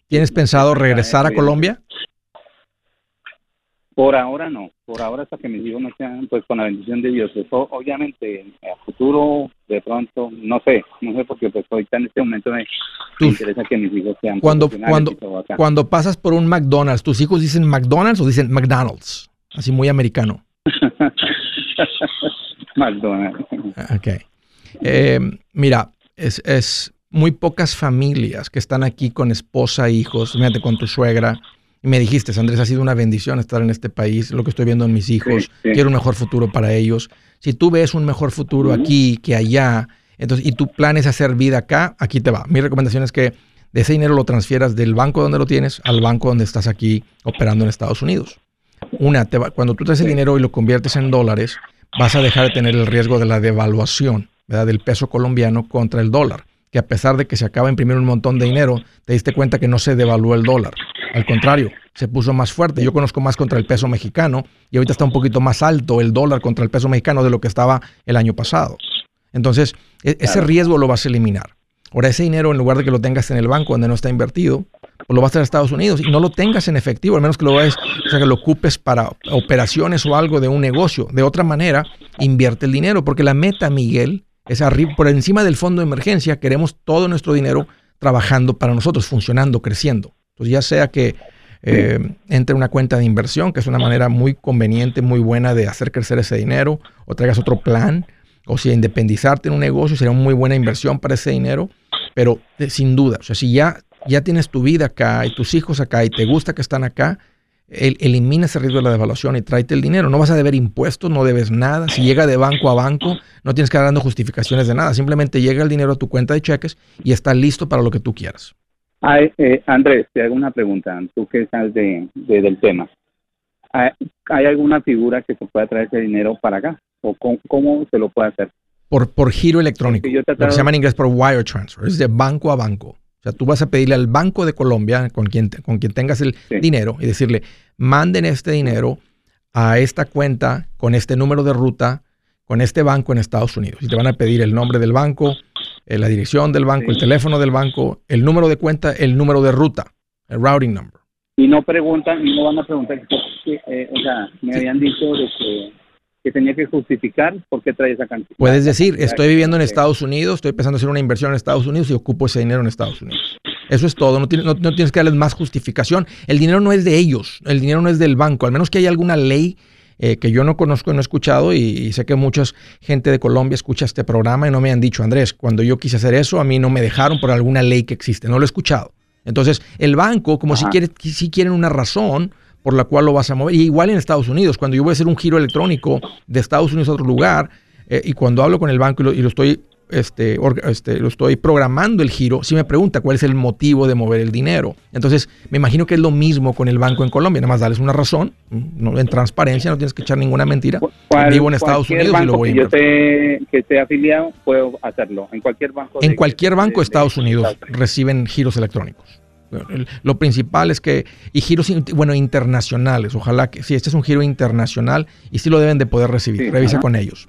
¿Tienes 0.08 0.32
pensado 0.32 0.74
regresar 0.74 1.26
a. 1.26 1.32
Colombia? 1.32 1.80
Por 3.98 4.14
ahora 4.14 4.48
no, 4.48 4.70
por 4.84 5.02
ahora 5.02 5.24
hasta 5.24 5.36
que 5.38 5.48
mis 5.48 5.66
hijos 5.66 5.82
no 5.82 5.90
sean, 5.98 6.28
pues 6.28 6.44
con 6.46 6.58
la 6.58 6.64
bendición 6.66 7.02
de 7.02 7.10
Dios. 7.10 7.32
Eso, 7.34 7.66
obviamente, 7.72 8.46
a 8.62 8.76
futuro, 8.84 9.50
de 9.66 9.82
pronto, 9.82 10.30
no 10.30 10.62
sé, 10.64 10.84
no 11.00 11.14
sé, 11.14 11.24
porque 11.24 11.50
pues 11.50 11.66
ahorita 11.68 11.96
en 11.96 12.06
este 12.06 12.20
momento 12.20 12.52
me, 12.52 12.64
interesa 13.26 13.64
que 13.64 13.76
mis 13.76 13.92
hijos 13.92 14.16
sean 14.20 14.38
Cuando, 14.38 14.70
cuando, 14.70 15.16
cuando 15.56 15.90
pasas 15.90 16.16
por 16.16 16.32
un 16.32 16.46
McDonald's, 16.46 17.02
¿tus 17.02 17.20
hijos 17.20 17.40
dicen 17.40 17.66
McDonald's 17.66 18.20
o 18.20 18.26
dicen 18.28 18.52
McDonald's? 18.52 19.28
Así 19.52 19.72
muy 19.72 19.88
americano. 19.88 20.44
McDonald's. 22.76 23.40
Ok. 23.96 24.06
Eh, 24.80 25.18
mira, 25.54 25.90
es, 26.14 26.40
es 26.44 26.94
muy 27.10 27.32
pocas 27.32 27.74
familias 27.74 28.48
que 28.48 28.60
están 28.60 28.84
aquí 28.84 29.10
con 29.10 29.32
esposa 29.32 29.90
hijos, 29.90 30.34
fíjate, 30.34 30.60
con 30.60 30.78
tu 30.78 30.86
suegra. 30.86 31.40
Y 31.82 31.88
me 31.88 31.98
dijiste, 32.00 32.32
Andrés, 32.38 32.58
ha 32.60 32.66
sido 32.66 32.82
una 32.82 32.94
bendición 32.94 33.38
estar 33.38 33.62
en 33.62 33.70
este 33.70 33.88
país, 33.88 34.30
lo 34.32 34.42
que 34.44 34.50
estoy 34.50 34.64
viendo 34.64 34.84
en 34.84 34.92
mis 34.92 35.10
hijos, 35.10 35.44
Sí, 35.44 35.50
sí. 35.62 35.70
quiero 35.72 35.88
un 35.88 35.94
mejor 35.94 36.14
futuro 36.14 36.50
para 36.50 36.72
ellos. 36.72 37.08
Si 37.38 37.52
tú 37.52 37.70
ves 37.70 37.94
un 37.94 38.04
mejor 38.04 38.32
futuro 38.32 38.72
aquí 38.72 39.16
que 39.18 39.36
allá, 39.36 39.88
entonces, 40.18 40.44
y 40.46 40.52
tu 40.52 40.66
plan 40.66 40.96
es 40.96 41.06
hacer 41.06 41.36
vida 41.36 41.58
acá, 41.58 41.94
aquí 42.00 42.20
te 42.20 42.30
va. 42.32 42.44
Mi 42.48 42.60
recomendación 42.60 43.04
es 43.04 43.12
que 43.12 43.32
de 43.72 43.80
ese 43.82 43.92
dinero 43.92 44.14
lo 44.14 44.24
transfieras 44.24 44.74
del 44.74 44.94
banco 44.94 45.22
donde 45.22 45.38
lo 45.38 45.46
tienes 45.46 45.80
al 45.84 46.00
banco 46.00 46.28
donde 46.28 46.42
estás 46.44 46.66
aquí 46.66 47.04
operando 47.22 47.64
en 47.64 47.68
Estados 47.68 48.02
Unidos. 48.02 48.40
Una, 48.98 49.24
te 49.26 49.38
va- 49.38 49.50
cuando 49.50 49.74
tú 49.74 49.84
traes 49.84 50.00
el 50.00 50.08
dinero 50.08 50.36
y 50.36 50.40
lo 50.40 50.50
conviertes 50.50 50.96
en 50.96 51.10
dólares, 51.12 51.56
vas 51.98 52.16
a 52.16 52.22
dejar 52.22 52.48
de 52.48 52.54
tener 52.54 52.74
el 52.74 52.86
riesgo 52.86 53.18
de 53.20 53.26
la 53.26 53.38
devaluación 53.40 54.30
¿verdad? 54.48 54.66
del 54.66 54.80
peso 54.80 55.08
colombiano 55.08 55.68
contra 55.68 56.00
el 56.00 56.10
dólar. 56.10 56.44
Que 56.72 56.78
a 56.78 56.86
pesar 56.86 57.16
de 57.16 57.26
que 57.26 57.36
se 57.36 57.44
acaba 57.44 57.68
de 57.68 57.72
imprimir 57.72 57.96
un 57.96 58.04
montón 58.04 58.38
de 58.38 58.46
dinero, 58.46 58.82
te 59.04 59.12
diste 59.14 59.32
cuenta 59.32 59.58
que 59.58 59.68
no 59.68 59.78
se 59.78 59.94
devaluó 59.96 60.34
el 60.34 60.42
dólar. 60.42 60.74
Al 61.14 61.26
contrario, 61.26 61.70
se 61.94 62.08
puso 62.08 62.32
más 62.32 62.52
fuerte. 62.52 62.82
Yo 62.82 62.92
conozco 62.92 63.20
más 63.20 63.36
contra 63.36 63.58
el 63.58 63.66
peso 63.66 63.88
mexicano 63.88 64.44
y 64.70 64.76
ahorita 64.76 64.92
está 64.92 65.04
un 65.04 65.12
poquito 65.12 65.40
más 65.40 65.62
alto 65.62 66.00
el 66.00 66.12
dólar 66.12 66.40
contra 66.40 66.64
el 66.64 66.70
peso 66.70 66.88
mexicano 66.88 67.24
de 67.24 67.30
lo 67.30 67.40
que 67.40 67.48
estaba 67.48 67.80
el 68.06 68.16
año 68.16 68.34
pasado. 68.34 68.76
Entonces, 69.32 69.74
e- 70.02 70.16
ese 70.20 70.34
Claro. 70.34 70.46
riesgo 70.46 70.78
lo 70.78 70.86
vas 70.86 71.04
a 71.04 71.08
eliminar. 71.08 71.54
Ahora, 71.92 72.08
ese 72.08 72.22
dinero, 72.22 72.50
en 72.52 72.58
lugar 72.58 72.76
de 72.76 72.84
que 72.84 72.90
lo 72.90 73.00
tengas 73.00 73.30
en 73.30 73.38
el 73.38 73.48
banco 73.48 73.72
donde 73.72 73.88
no 73.88 73.94
está 73.94 74.10
invertido, 74.10 74.66
pues 75.06 75.14
lo 75.14 75.22
vas 75.22 75.34
a 75.36 75.40
a 75.40 75.42
Estados 75.42 75.72
Unidos 75.72 76.00
y 76.04 76.10
no 76.10 76.20
lo 76.20 76.30
tengas 76.30 76.68
en 76.68 76.76
efectivo, 76.76 77.16
al 77.16 77.22
menos 77.22 77.38
que 77.38 77.46
lo 77.46 77.54
vayas, 77.54 77.76
o 78.06 78.10
sea, 78.10 78.18
que 78.18 78.26
lo 78.26 78.34
ocupes 78.34 78.76
para 78.78 79.10
operaciones 79.30 80.04
o 80.04 80.14
algo 80.14 80.40
de 80.40 80.48
un 80.48 80.60
negocio. 80.60 81.08
De 81.12 81.22
otra 81.22 81.44
manera, 81.44 81.84
invierte 82.18 82.66
el 82.66 82.72
dinero, 82.72 83.04
porque 83.04 83.22
la 83.24 83.32
meta, 83.32 83.70
Miguel, 83.70 84.24
es 84.46 84.60
arriba, 84.60 84.92
por 84.96 85.08
encima 85.08 85.44
del 85.44 85.56
fondo 85.56 85.80
de 85.80 85.86
emergencia, 85.86 86.40
queremos 86.40 86.76
todo 86.84 87.08
nuestro 87.08 87.32
dinero 87.32 87.66
trabajando 87.98 88.58
para 88.58 88.74
nosotros, 88.74 89.06
funcionando, 89.06 89.62
creciendo. 89.62 90.12
Entonces, 90.38 90.52
ya 90.52 90.62
sea 90.62 90.88
que 90.88 91.16
eh, 91.62 91.98
entre 92.28 92.54
una 92.54 92.68
cuenta 92.68 92.96
de 92.98 93.04
inversión, 93.04 93.52
que 93.52 93.58
es 93.60 93.66
una 93.66 93.78
manera 93.78 94.08
muy 94.08 94.34
conveniente, 94.34 95.02
muy 95.02 95.18
buena 95.18 95.54
de 95.54 95.66
hacer 95.66 95.90
crecer 95.90 96.18
ese 96.20 96.36
dinero, 96.36 96.78
o 97.06 97.14
traigas 97.16 97.38
otro 97.38 97.60
plan, 97.60 98.06
o 98.46 98.56
si 98.56 98.70
independizarte 98.70 99.48
en 99.48 99.54
un 99.54 99.60
negocio 99.60 99.96
sería 99.96 100.12
una 100.12 100.20
muy 100.20 100.34
buena 100.34 100.54
inversión 100.54 101.00
para 101.00 101.14
ese 101.14 101.30
dinero, 101.30 101.68
pero 102.14 102.38
eh, 102.58 102.70
sin 102.70 102.94
duda, 102.94 103.18
o 103.20 103.22
sea, 103.24 103.34
si 103.34 103.52
ya, 103.52 103.80
ya 104.06 104.20
tienes 104.22 104.48
tu 104.48 104.62
vida 104.62 104.86
acá 104.86 105.26
y 105.26 105.34
tus 105.34 105.52
hijos 105.54 105.80
acá 105.80 106.04
y 106.04 106.10
te 106.10 106.24
gusta 106.26 106.54
que 106.54 106.62
están 106.62 106.84
acá, 106.84 107.18
el- 107.68 107.96
elimina 108.00 108.46
ese 108.46 108.58
riesgo 108.60 108.78
de 108.78 108.84
la 108.84 108.90
devaluación 108.92 109.36
y 109.36 109.42
tráete 109.42 109.74
el 109.74 109.82
dinero. 109.82 110.08
No 110.08 110.18
vas 110.18 110.30
a 110.30 110.36
deber 110.36 110.54
impuestos, 110.54 111.10
no 111.10 111.24
debes 111.24 111.50
nada. 111.50 111.88
Si 111.88 112.00
llega 112.02 112.26
de 112.26 112.36
banco 112.38 112.70
a 112.70 112.74
banco, 112.74 113.18
no 113.44 113.52
tienes 113.54 113.68
que 113.68 113.76
estar 113.76 113.84
dando 113.84 114.00
justificaciones 114.00 114.68
de 114.68 114.74
nada. 114.74 114.94
Simplemente 114.94 115.42
llega 115.42 115.62
el 115.62 115.68
dinero 115.68 115.92
a 115.92 115.96
tu 115.96 116.08
cuenta 116.08 116.32
de 116.32 116.40
cheques 116.40 116.78
y 117.04 117.12
está 117.12 117.34
listo 117.34 117.68
para 117.68 117.82
lo 117.82 117.90
que 117.90 118.00
tú 118.00 118.14
quieras. 118.14 118.54
Ay, 119.00 119.32
eh, 119.38 119.62
Andrés, 119.66 120.06
te 120.12 120.22
hago 120.22 120.34
una 120.34 120.50
pregunta, 120.50 120.98
tú 121.14 121.26
que 121.26 121.46
sabes 121.46 121.72
de, 121.74 122.08
de- 122.14 122.42
del 122.42 122.58
tema. 122.58 122.88
¿Hay, 123.72 123.90
hay 124.30 124.46
alguna 124.46 124.80
figura 124.80 125.22
que 125.22 125.34
se 125.34 125.46
pueda 125.46 125.66
traer 125.66 125.86
ese 125.86 125.98
dinero 126.00 126.36
para 126.40 126.56
acá? 126.56 126.78
¿O 127.02 127.14
cómo, 127.14 127.38
cómo 127.48 127.86
se 127.90 127.98
lo 127.98 128.08
puede 128.08 128.28
hacer? 128.30 128.50
Por, 128.88 129.10
por 129.12 129.30
giro 129.30 129.60
electrónico. 129.60 130.08
Yo 130.08 130.22
Lo 130.26 130.36
que 130.36 130.50
se 130.50 130.56
llama 130.56 130.70
en 130.70 130.76
inglés 130.76 130.94
por 130.94 131.06
wire 131.06 131.44
transfer. 131.44 131.86
Es 131.86 131.98
de 131.98 132.06
banco 132.08 132.50
a 132.50 132.56
banco. 132.56 132.88
O 132.88 133.22
sea, 133.22 133.32
tú 133.32 133.44
vas 133.44 133.60
a 133.62 133.68
pedirle 133.70 133.94
al 133.94 134.06
Banco 134.06 134.46
de 134.46 134.52
Colombia, 134.52 135.10
con 135.10 135.26
quien, 135.26 135.50
te- 135.50 135.60
con 135.62 135.78
quien 135.78 135.92
tengas 135.92 136.20
el 136.20 136.34
Sí. 136.48 136.60
dinero, 136.60 136.96
y 137.00 137.06
decirle, 137.06 137.42
manden 137.76 138.24
este 138.24 138.50
dinero 138.52 138.98
a 139.52 139.78
esta 139.78 140.04
cuenta 140.06 140.68
con 140.76 140.94
este 140.94 141.16
número 141.16 141.42
de 141.42 141.52
ruta, 141.52 142.02
con 142.44 142.60
este 142.62 142.82
banco 142.82 143.12
en 143.12 143.18
Estados 143.18 143.56
Unidos. 143.56 143.82
Y 143.82 143.88
te 143.88 143.96
van 143.96 144.06
a 144.06 144.12
pedir 144.14 144.40
el 144.40 144.54
nombre 144.54 144.78
del 144.78 144.92
banco, 144.92 145.34
eh, 145.88 145.98
la 145.98 146.08
dirección 146.08 146.52
del 146.52 146.64
banco, 146.64 146.86
Sí. 146.86 146.92
el 146.92 146.98
teléfono 146.98 147.38
del 147.38 147.50
banco, 147.50 148.02
el 148.08 148.24
número 148.24 148.48
de 148.48 148.56
cuenta, 148.56 148.92
el 148.92 149.16
número 149.16 149.40
de 149.42 149.52
ruta, 149.52 149.86
el 150.28 150.40
routing 150.40 150.74
number. 150.74 151.00
Y 151.36 151.48
no 151.48 151.62
preguntan, 151.62 152.26
y 152.26 152.36
no 152.36 152.44
van 152.44 152.58
a 152.58 152.64
preguntar, 152.64 153.00
que, 153.44 153.54
eh, 153.66 153.88
o 153.92 153.98
sea, 154.00 154.28
me 154.42 154.56
habían 154.56 154.78
dicho 154.78 155.06
de 155.12 155.28
que, 155.38 155.72
que 156.24 156.32
tenía 156.32 156.54
que 156.54 156.66
justificar 156.66 157.34
por 157.48 157.62
qué 157.62 157.72
trae 157.72 157.92
esa 157.92 158.06
cantidad. 158.06 158.36
Puedes 158.36 158.64
decir, 158.64 158.96
estoy 158.98 159.28
viviendo 159.28 159.56
en 159.56 159.62
Estados 159.62 160.02
Unidos, 160.02 160.36
estoy 160.36 160.52
pensando 160.52 160.76
hacer 160.76 160.88
una 160.88 161.00
inversión 161.00 161.30
en 161.30 161.36
Estados 161.36 161.66
Unidos 161.66 161.90
y 161.90 161.94
ocupo 161.94 162.26
ese 162.26 162.40
dinero 162.40 162.60
en 162.60 162.66
Estados 162.66 163.00
Unidos. 163.00 163.38
Eso 163.70 163.86
es 163.86 163.94
todo, 163.94 164.18
no, 164.18 164.26
no, 164.26 164.74
tienes 164.74 164.92
que 164.92 164.98
darles 164.98 165.14
más 165.14 165.34
justificación. 165.34 166.06
El 166.26 166.38
dinero 166.38 166.60
no 166.60 166.72
es 166.72 166.84
de 166.84 166.96
ellos, 166.96 167.40
el 167.46 167.60
dinero 167.60 167.80
no 167.82 167.88
es 167.88 167.98
del 167.98 168.16
banco, 168.16 168.46
al 168.46 168.52
menos 168.52 168.68
que 168.68 168.78
haya 168.78 168.88
alguna 168.88 169.16
ley 169.16 169.56
eh, 169.98 170.16
que 170.16 170.30
yo 170.30 170.44
no 170.44 170.56
conozco 170.56 170.90
y 170.90 170.94
no 170.94 171.00
he 171.00 171.02
escuchado 171.02 171.52
y, 171.52 171.92
sé 171.92 172.06
que 172.06 172.14
mucha 172.14 172.44
gente 172.80 173.10
de 173.10 173.18
Colombia 173.18 173.54
escucha 173.54 173.84
este 173.84 174.04
programa 174.04 174.48
y 174.48 174.50
no 174.50 174.60
me 174.60 174.70
han 174.70 174.80
dicho, 174.80 175.02
Andrés, 175.02 175.32
cuando 175.32 175.62
yo 175.62 175.78
quise 175.78 175.96
hacer 175.96 176.14
eso, 176.14 176.40
a 176.40 176.44
mí 176.44 176.58
no 176.58 176.70
me 176.70 176.80
dejaron 176.80 177.20
por 177.20 177.30
alguna 177.30 177.62
ley 177.62 177.82
que 177.82 177.94
existe, 177.94 178.28
no 178.28 178.38
lo 178.38 178.44
he 178.44 178.46
escuchado. 178.46 178.92
Entonces, 179.24 179.60
el 179.78 179.96
banco, 179.96 180.38
como 180.38 180.56
si, 180.56 180.64
quiere, 180.66 180.88
si 181.00 181.30
quieren 181.30 181.52
una 181.52 181.68
razón 181.68 182.32
por 182.62 182.74
la 182.74 182.84
cual 182.84 183.06
lo 183.06 183.12
vas 183.12 183.30
a 183.30 183.34
mover, 183.34 183.54
y 183.54 183.62
igual 183.62 183.90
en 183.90 183.96
Estados 183.96 184.28
Unidos, 184.28 184.56
cuando 184.56 184.76
yo 184.76 184.84
voy 184.84 184.90
a 184.90 184.94
hacer 184.94 185.06
un 185.06 185.16
giro 185.16 185.36
electrónico 185.36 186.00
de 186.26 186.40
Estados 186.40 186.72
Unidos 186.72 186.88
a 186.88 186.92
otro 186.92 187.04
lugar, 187.04 187.50
eh, 187.88 188.02
y 188.04 188.12
cuando 188.12 188.42
hablo 188.42 188.58
con 188.58 188.70
el 188.70 188.78
banco 188.78 189.02
y 189.12 189.20
lo 189.20 189.28
estoy 189.28 189.62
este, 189.90 190.38
este, 190.64 190.98
lo 190.98 191.08
estoy 191.08 191.36
programando 191.36 192.02
el 192.02 192.10
giro, 192.10 192.42
si 192.42 192.54
me 192.54 192.64
pregunta 192.64 193.00
cuál 193.00 193.16
es 193.16 193.22
el 193.22 193.34
motivo 193.34 193.86
de 193.86 193.94
mover 193.94 194.20
el 194.20 194.32
dinero. 194.32 194.76
Entonces, 194.92 195.28
me 195.50 195.58
imagino 195.58 195.86
que 195.86 195.94
es 195.94 196.00
lo 196.00 196.10
mismo 196.10 196.52
con 196.54 196.68
el 196.68 196.78
banco 196.78 197.04
en 197.04 197.10
Colombia, 197.10 197.40
nada 197.40 197.48
más 197.52 197.60
darles 197.60 197.78
una 197.78 197.92
razón, 197.92 198.32
no, 198.50 198.98
en 198.98 199.06
transparencia, 199.06 199.70
no 199.70 199.78
tienes 199.78 199.94
que 199.94 200.02
echar 200.02 200.18
ninguna 200.18 200.46
mentira. 200.46 200.80
Vivo 201.30 201.48
en 201.48 201.54
Estados 201.54 201.90
Unidos 201.90 202.20
y 202.20 202.24
lo 202.24 202.36
voy 202.36 202.50
a 202.50 202.52
que 202.52 202.58
yo 202.58 202.68
que 202.70 203.58
esté 203.58 203.80
afiliado, 203.80 204.32
puedo 204.44 204.78
hacerlo. 204.82 205.28
En 205.32 205.40
cualquier 205.40 205.72
banco. 205.72 205.98
En 206.02 206.14
cualquier 206.14 206.54
banco 206.54 206.80
de, 206.80 206.84
Estados 206.84 207.16
Unidos 207.16 207.56
reciben 207.68 208.26
giros 208.26 208.56
electrónicos. 208.56 209.20
Lo 210.02 210.18
principal 210.18 210.70
es 210.70 210.80
que, 210.80 211.06
y 211.32 211.40
giros, 211.40 211.72
bueno, 211.94 212.14
internacionales, 212.14 213.14
ojalá 213.14 213.50
que, 213.50 213.62
si 213.62 213.74
este 213.74 213.88
es 213.88 213.94
un 213.94 214.02
giro 214.02 214.22
internacional 214.22 215.06
y 215.30 215.38
sí 215.38 215.48
lo 215.48 215.58
deben 215.58 215.78
de 215.78 215.86
poder 215.86 216.10
recibir, 216.10 216.52
revisa 216.52 216.80
con 216.80 216.96
ellos. 216.96 217.28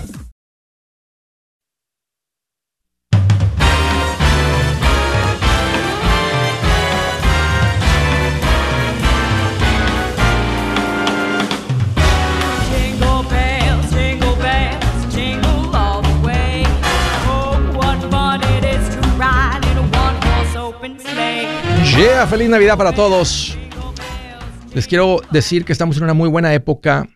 Feliz 22.31 22.47
Navidad 22.47 22.77
para 22.77 22.93
todos. 22.93 23.57
Les 24.73 24.87
quiero 24.87 25.19
decir 25.31 25.65
que 25.65 25.73
estamos 25.73 25.97
en 25.97 26.03
una 26.03 26.13
muy 26.13 26.29
buena 26.29 26.53
época 26.53 27.09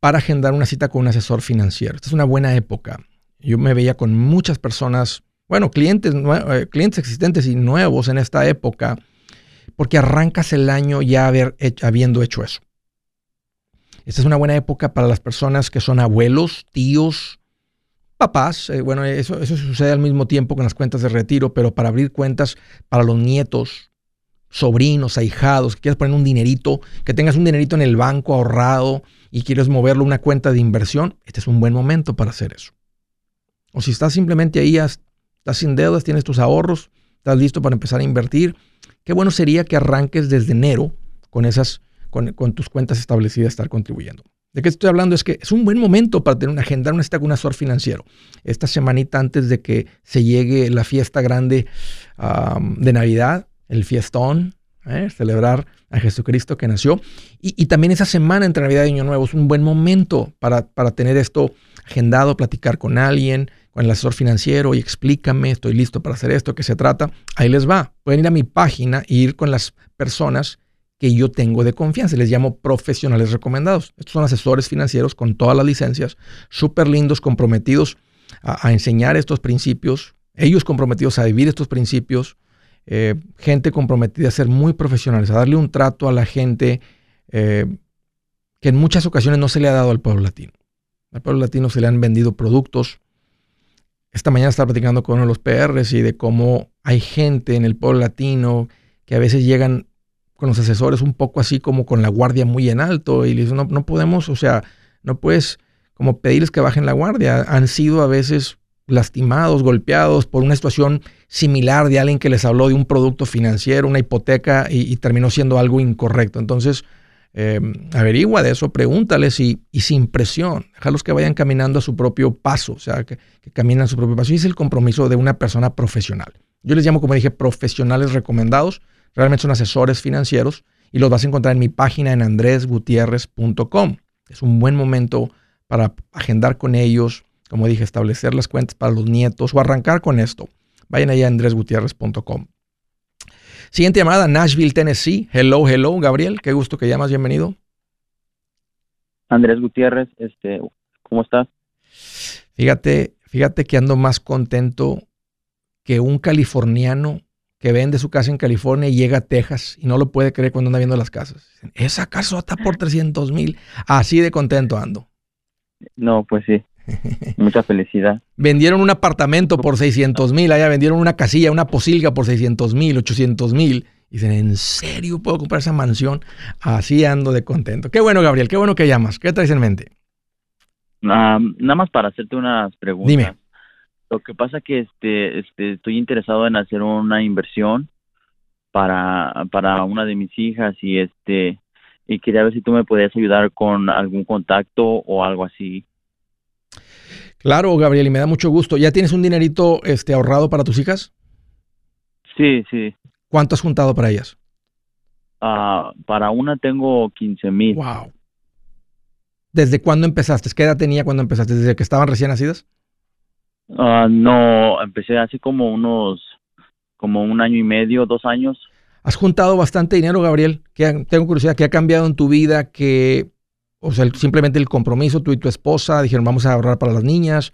para 0.00 0.16
agendar 0.16 0.54
una 0.54 0.64
cita 0.64 0.88
con 0.88 1.02
un 1.02 1.08
asesor 1.08 1.42
financiero. 1.42 1.94
Esta 1.94 2.08
es 2.08 2.14
una 2.14 2.24
buena 2.24 2.54
época. 2.54 2.98
Yo 3.40 3.58
me 3.58 3.74
veía 3.74 3.94
con 3.94 4.14
muchas 4.16 4.58
personas, 4.58 5.22
bueno, 5.48 5.70
clientes, 5.70 6.14
eh, 6.14 6.66
clientes 6.70 6.98
existentes 6.98 7.46
y 7.46 7.56
nuevos 7.56 8.08
en 8.08 8.16
esta 8.16 8.48
época, 8.48 8.96
porque 9.76 9.98
arrancas 9.98 10.54
el 10.54 10.70
año 10.70 11.02
ya 11.02 11.30
habiendo 11.82 12.22
hecho 12.22 12.42
eso. 12.42 12.62
Esta 14.06 14.22
es 14.22 14.26
una 14.26 14.36
buena 14.36 14.56
época 14.56 14.94
para 14.94 15.08
las 15.08 15.20
personas 15.20 15.70
que 15.70 15.80
son 15.80 16.00
abuelos, 16.00 16.64
tíos, 16.72 17.38
papás, 18.24 18.70
eh, 18.70 18.80
bueno, 18.80 19.04
eso, 19.04 19.44
sucede 19.44 19.92
al 19.92 19.98
mismo 19.98 20.26
tiempo 20.26 20.56
con 20.56 20.64
las 20.64 20.72
cuentas 20.72 21.02
de 21.02 21.10
retiro, 21.10 21.52
pero 21.52 21.74
para 21.74 21.90
abrir 21.90 22.10
cuentas 22.10 22.56
para 22.88 23.04
los 23.04 23.18
nietos, 23.18 23.90
sobrinos, 24.48 25.18
ahijados, 25.18 25.74
que 25.74 25.82
quieres 25.82 25.98
poner 25.98 26.14
un 26.14 26.24
dinerito, 26.24 26.80
que 27.04 27.12
tengas 27.12 27.36
un 27.36 27.44
dinerito 27.44 27.76
en 27.76 27.82
el 27.82 27.96
banco 27.96 28.32
ahorrado 28.32 29.02
y 29.30 29.42
quieres 29.42 29.68
moverlo 29.68 30.04
a 30.04 30.06
una 30.06 30.22
cuenta 30.22 30.52
de 30.52 30.58
inversión, 30.58 31.18
este 31.26 31.40
es 31.40 31.46
un 31.46 31.60
buen 31.60 31.74
momento 31.74 32.16
para 32.16 32.30
hacer 32.30 32.54
eso. 32.54 32.72
O 33.74 33.82
si 33.82 33.90
estás 33.90 34.14
simplemente 34.14 34.58
ahí, 34.58 34.78
estás 34.78 35.58
sin 35.58 35.76
deudas, 35.76 36.02
tienes 36.02 36.24
tus 36.24 36.38
ahorros, 36.38 36.90
estás 37.18 37.36
listo 37.36 37.60
para 37.60 37.74
empezar 37.74 38.00
a 38.00 38.04
invertir, 38.04 38.56
qué 39.04 39.12
bueno 39.12 39.32
sería 39.32 39.64
que 39.64 39.76
arranques 39.76 40.30
desde 40.30 40.52
enero 40.52 40.96
con 41.28 41.44
esas, 41.44 41.82
con, 42.08 42.32
con 42.32 42.54
tus 42.54 42.70
cuentas 42.70 42.98
establecidas, 42.98 43.48
estar 43.48 43.68
contribuyendo. 43.68 44.24
¿De 44.54 44.62
qué 44.62 44.68
estoy 44.68 44.88
hablando? 44.88 45.16
Es 45.16 45.24
que 45.24 45.38
es 45.42 45.50
un 45.50 45.64
buen 45.64 45.78
momento 45.78 46.22
para 46.22 46.38
tener 46.38 46.52
una 46.52 46.62
agenda, 46.62 46.92
un 46.92 47.32
asesor 47.32 47.54
financiero. 47.54 48.04
Esta 48.44 48.68
semanita 48.68 49.18
antes 49.18 49.48
de 49.48 49.60
que 49.60 49.88
se 50.04 50.22
llegue 50.22 50.70
la 50.70 50.84
fiesta 50.84 51.20
grande 51.20 51.66
de 52.16 52.92
Navidad, 52.92 53.48
el 53.68 53.84
fiestón, 53.84 54.54
¿eh? 54.86 55.08
celebrar 55.10 55.66
a 55.90 55.98
Jesucristo 55.98 56.56
que 56.56 56.68
nació. 56.68 57.00
Y, 57.40 57.66
también 57.66 57.90
esa 57.90 58.04
semana 58.04 58.46
entre 58.46 58.62
Navidad 58.62 58.84
y 58.84 58.90
Año 58.90 59.02
Nuevo 59.02 59.24
es 59.24 59.34
un 59.34 59.48
buen 59.48 59.62
momento 59.62 60.32
para, 60.38 60.68
para 60.68 60.92
tener 60.92 61.16
esto 61.16 61.52
agendado, 61.84 62.36
platicar 62.36 62.78
con 62.78 62.96
alguien, 62.96 63.50
con 63.72 63.84
el 63.84 63.90
asesor 63.90 64.14
financiero 64.14 64.72
y 64.74 64.78
explícame, 64.78 65.50
estoy 65.50 65.74
listo 65.74 66.00
para 66.00 66.14
hacer 66.14 66.30
esto, 66.30 66.54
¿qué 66.54 66.62
se 66.62 66.76
trata? 66.76 67.10
Ahí 67.34 67.48
les 67.48 67.68
va. 67.68 67.92
Pueden 68.04 68.20
ir 68.20 68.26
a 68.28 68.30
mi 68.30 68.44
página 68.44 69.02
e 69.08 69.14
ir 69.14 69.34
con 69.34 69.50
las 69.50 69.74
personas 69.96 70.60
que 71.04 71.14
yo 71.14 71.30
tengo 71.30 71.64
de 71.64 71.74
confianza. 71.74 72.16
Les 72.16 72.30
llamo 72.30 72.56
profesionales 72.56 73.30
recomendados. 73.30 73.92
Estos 73.98 74.12
son 74.14 74.24
asesores 74.24 74.70
financieros 74.70 75.14
con 75.14 75.34
todas 75.34 75.54
las 75.54 75.66
licencias, 75.66 76.16
súper 76.48 76.88
lindos, 76.88 77.20
comprometidos 77.20 77.98
a, 78.40 78.72
enseñar 78.72 79.14
estos 79.18 79.38
principios, 79.38 80.14
ellos 80.34 80.64
comprometidos 80.64 81.18
a 81.18 81.24
vivir 81.24 81.46
estos 81.46 81.68
principios, 81.68 82.38
eh, 82.86 83.16
gente 83.36 83.70
comprometida 83.70 84.28
a 84.28 84.30
ser 84.30 84.48
muy 84.48 84.72
profesionales, 84.72 85.28
a 85.28 85.34
darle 85.34 85.56
un 85.56 85.70
trato 85.70 86.08
a 86.08 86.12
la 86.12 86.24
gente 86.24 86.80
eh, 87.30 87.66
que 88.62 88.70
en 88.70 88.76
muchas 88.76 89.04
ocasiones 89.04 89.38
no 89.38 89.48
se 89.48 89.60
le 89.60 89.68
ha 89.68 89.72
dado 89.72 89.90
al 89.90 90.00
pueblo 90.00 90.22
latino. 90.22 90.52
Al 91.12 91.20
pueblo 91.20 91.42
latino 91.42 91.68
se 91.68 91.82
le 91.82 91.86
han 91.86 92.00
vendido 92.00 92.32
productos. 92.32 92.98
Esta 94.10 94.30
mañana 94.30 94.48
estaba 94.48 94.68
platicando 94.68 95.02
con 95.02 95.16
uno 95.16 95.24
de 95.24 95.28
los 95.28 95.38
PRs 95.38 95.92
y 95.92 96.00
de 96.00 96.16
cómo 96.16 96.70
hay 96.82 97.00
gente 97.00 97.56
en 97.56 97.66
el 97.66 97.76
pueblo 97.76 98.00
latino 98.00 98.70
que 99.04 99.16
a 99.16 99.18
veces 99.18 99.44
llegan 99.44 99.86
con 100.36 100.48
los 100.48 100.58
asesores 100.58 101.00
un 101.00 101.14
poco 101.14 101.40
así 101.40 101.60
como 101.60 101.86
con 101.86 102.02
la 102.02 102.08
guardia 102.08 102.44
muy 102.44 102.68
en 102.68 102.80
alto 102.80 103.24
y 103.26 103.34
les 103.34 103.52
no, 103.52 103.64
no 103.64 103.86
podemos, 103.86 104.28
o 104.28 104.36
sea, 104.36 104.62
no 105.02 105.18
puedes 105.18 105.58
como 105.94 106.18
pedirles 106.18 106.50
que 106.50 106.60
bajen 106.60 106.86
la 106.86 106.92
guardia. 106.92 107.42
Han 107.48 107.68
sido 107.68 108.02
a 108.02 108.06
veces 108.06 108.58
lastimados, 108.86 109.62
golpeados 109.62 110.26
por 110.26 110.42
una 110.42 110.54
situación 110.54 111.02
similar 111.28 111.88
de 111.88 111.98
alguien 111.98 112.18
que 112.18 112.28
les 112.28 112.44
habló 112.44 112.68
de 112.68 112.74
un 112.74 112.84
producto 112.84 113.26
financiero, 113.26 113.88
una 113.88 114.00
hipoteca 114.00 114.66
y, 114.68 114.96
terminó 114.96 115.30
siendo 115.30 115.58
algo 115.58 115.80
incorrecto. 115.80 116.38
Entonces, 116.38 116.84
eh, 117.32 117.60
averigua 117.92 118.42
de 118.42 118.50
eso, 118.50 118.72
pregúntales 118.72 119.40
y, 119.40 119.62
y, 119.72 119.80
sin 119.80 120.06
presión, 120.06 120.66
déjalos 120.74 121.02
que 121.02 121.12
vayan 121.12 121.34
caminando 121.34 121.78
a 121.78 121.82
su 121.82 121.96
propio 121.96 122.34
paso, 122.34 122.74
o 122.74 122.78
sea, 122.78 123.04
que, 123.04 123.18
que 123.40 123.50
caminen 123.50 123.82
a 123.82 123.86
su 123.86 123.96
propio 123.96 124.16
paso. 124.16 124.32
Y 124.32 124.36
es 124.36 124.44
el 124.44 124.54
compromiso 124.54 125.08
de 125.08 125.16
una 125.16 125.38
persona 125.38 125.74
profesional. 125.74 126.32
Yo 126.62 126.74
les 126.74 126.84
llamo, 126.84 127.00
como 127.00 127.14
dije, 127.14 127.30
profesionales 127.30 128.12
recomendados 128.12 128.82
Realmente 129.14 129.42
son 129.42 129.50
asesores 129.50 130.02
financieros 130.02 130.64
y 130.92 130.98
los 130.98 131.10
vas 131.10 131.24
a 131.24 131.28
encontrar 131.28 131.52
en 131.52 131.60
mi 131.60 131.68
página 131.68 132.12
en 132.12 132.22
andresgutierrez.com. 132.22 133.96
Es 134.28 134.42
un 134.42 134.58
buen 134.58 134.76
momento 134.76 135.30
para 135.66 135.94
agendar 136.12 136.58
con 136.58 136.74
ellos, 136.74 137.24
como 137.48 137.66
dije, 137.66 137.84
establecer 137.84 138.34
las 138.34 138.48
cuentas 138.48 138.74
para 138.74 138.92
los 138.92 139.04
nietos 139.06 139.54
o 139.54 139.60
arrancar 139.60 140.00
con 140.00 140.18
esto. 140.18 140.48
Vayan 140.88 141.10
allá 141.10 141.26
a 141.26 141.28
andresgutierrez.com. 141.28 142.46
Siguiente 143.70 144.00
llamada, 144.00 144.28
Nashville, 144.28 144.72
Tennessee. 144.72 145.28
Hello, 145.32 145.68
hello, 145.68 145.98
Gabriel. 145.98 146.40
Qué 146.40 146.52
gusto 146.52 146.78
que 146.78 146.88
llamas. 146.88 147.10
Bienvenido. 147.10 147.56
Andrés 149.28 149.60
Gutiérrez, 149.60 150.08
este, 150.18 150.60
¿cómo 151.02 151.22
estás? 151.22 151.48
Fíjate, 152.54 153.14
fíjate 153.20 153.64
que 153.64 153.76
ando 153.76 153.96
más 153.96 154.20
contento 154.20 155.02
que 155.82 155.98
un 155.98 156.18
californiano 156.18 157.20
que 157.64 157.72
vende 157.72 157.98
su 157.98 158.10
casa 158.10 158.30
en 158.30 158.36
California 158.36 158.90
y 158.90 158.94
llega 158.94 159.16
a 159.16 159.20
Texas 159.22 159.78
y 159.80 159.86
no 159.86 159.96
lo 159.96 160.12
puede 160.12 160.34
creer 160.34 160.52
cuando 160.52 160.68
anda 160.68 160.80
viendo 160.80 160.98
las 160.98 161.10
casas. 161.10 161.48
Esa 161.72 162.04
casota 162.04 162.56
por 162.56 162.76
300 162.76 163.32
mil. 163.32 163.56
Así 163.88 164.20
de 164.20 164.30
contento 164.30 164.76
ando. 164.76 165.08
No, 165.96 166.24
pues 166.24 166.44
sí. 166.44 166.62
Mucha 167.38 167.62
felicidad. 167.62 168.20
Vendieron 168.36 168.82
un 168.82 168.90
apartamento 168.90 169.56
por 169.56 169.78
600 169.78 170.34
mil, 170.34 170.52
allá 170.52 170.68
vendieron 170.68 170.98
una 170.98 171.16
casilla, 171.16 171.50
una 171.50 171.66
posilga 171.66 172.12
por 172.12 172.26
600 172.26 172.74
mil, 172.74 172.98
800 172.98 173.54
mil. 173.54 173.86
Dicen, 174.10 174.32
¿en 174.32 174.56
serio 174.56 175.22
puedo 175.22 175.38
comprar 175.38 175.60
esa 175.60 175.72
mansión? 175.72 176.20
Así 176.60 177.06
ando 177.06 177.32
de 177.32 177.44
contento. 177.44 177.90
Qué 177.90 178.00
bueno, 178.02 178.20
Gabriel, 178.20 178.48
qué 178.48 178.58
bueno 178.58 178.74
que 178.74 178.86
llamas. 178.86 179.18
¿Qué 179.18 179.32
traes 179.32 179.50
en 179.50 179.60
mente? 179.60 179.92
Nada 181.00 181.38
más 181.38 181.88
para 181.88 182.08
hacerte 182.08 182.36
unas 182.36 182.76
preguntas. 182.76 183.08
Dime. 183.08 183.43
Lo 184.10 184.20
que 184.20 184.34
pasa 184.34 184.60
que 184.60 184.80
este, 184.80 185.38
este, 185.40 185.72
estoy 185.72 185.98
interesado 185.98 186.46
en 186.46 186.56
hacer 186.56 186.82
una 186.82 187.22
inversión 187.22 187.88
para, 188.70 189.46
para 189.50 189.84
una 189.84 190.04
de 190.04 190.14
mis 190.14 190.36
hijas 190.38 190.76
y 190.82 190.98
este 190.98 191.58
y 192.06 192.18
quería 192.18 192.44
ver 192.44 192.52
si 192.52 192.60
tú 192.60 192.72
me 192.72 192.84
podías 192.84 193.14
ayudar 193.16 193.50
con 193.52 193.88
algún 193.88 194.24
contacto 194.24 194.84
o 194.84 195.24
algo 195.24 195.44
así. 195.44 195.86
Claro, 197.38 197.76
Gabriel, 197.76 198.06
y 198.06 198.10
me 198.10 198.18
da 198.18 198.26
mucho 198.26 198.50
gusto. 198.50 198.76
¿Ya 198.76 198.92
tienes 198.92 199.12
un 199.12 199.22
dinerito 199.22 199.80
este, 199.84 200.14
ahorrado 200.14 200.50
para 200.50 200.64
tus 200.64 200.78
hijas? 200.78 201.12
Sí, 202.36 202.64
sí. 202.70 202.94
¿Cuánto 203.28 203.54
has 203.54 203.60
juntado 203.60 203.94
para 203.94 204.10
ellas? 204.10 204.36
Ah, 205.40 205.92
para 206.06 206.30
una 206.30 206.56
tengo 206.56 207.10
15 207.10 207.50
mil. 207.50 207.76
Wow. 207.76 208.12
¿Desde 209.52 209.80
cuándo 209.80 210.06
empezaste? 210.06 210.50
¿Qué 210.54 210.64
edad 210.64 210.76
tenía 210.76 211.04
cuando 211.04 211.22
empezaste? 211.22 211.54
¿Desde 211.54 211.76
que 211.76 211.82
estaban 211.82 212.08
recién 212.08 212.30
nacidas? 212.30 212.66
Ah, 213.78 214.06
no, 214.10 214.82
empecé 214.82 215.18
hace 215.18 215.38
como 215.38 215.72
unos, 215.72 216.20
como 216.96 217.22
un 217.22 217.40
año 217.40 217.56
y 217.56 217.62
medio, 217.62 218.06
dos 218.06 218.24
años. 218.24 218.58
Has 219.02 219.16
juntado 219.16 219.56
bastante 219.56 219.96
dinero, 219.96 220.20
Gabriel. 220.20 220.62
¿Qué 220.74 220.86
ha- 220.86 221.04
tengo 221.04 221.26
curiosidad, 221.26 221.56
¿qué 221.56 221.64
ha 221.64 221.70
cambiado 221.70 222.06
en 222.06 222.14
tu 222.14 222.28
vida? 222.28 222.70
Que, 222.70 223.30
o 223.80 223.92
sea, 223.92 224.06
simplemente 224.14 224.58
el 224.58 224.68
compromiso, 224.68 225.22
tú 225.22 225.32
y 225.32 225.36
tu 225.36 225.48
esposa 225.48 226.02
dijeron, 226.02 226.24
vamos 226.24 226.46
a 226.46 226.52
ahorrar 226.52 226.78
para 226.78 226.92
las 226.92 227.04
niñas. 227.04 227.52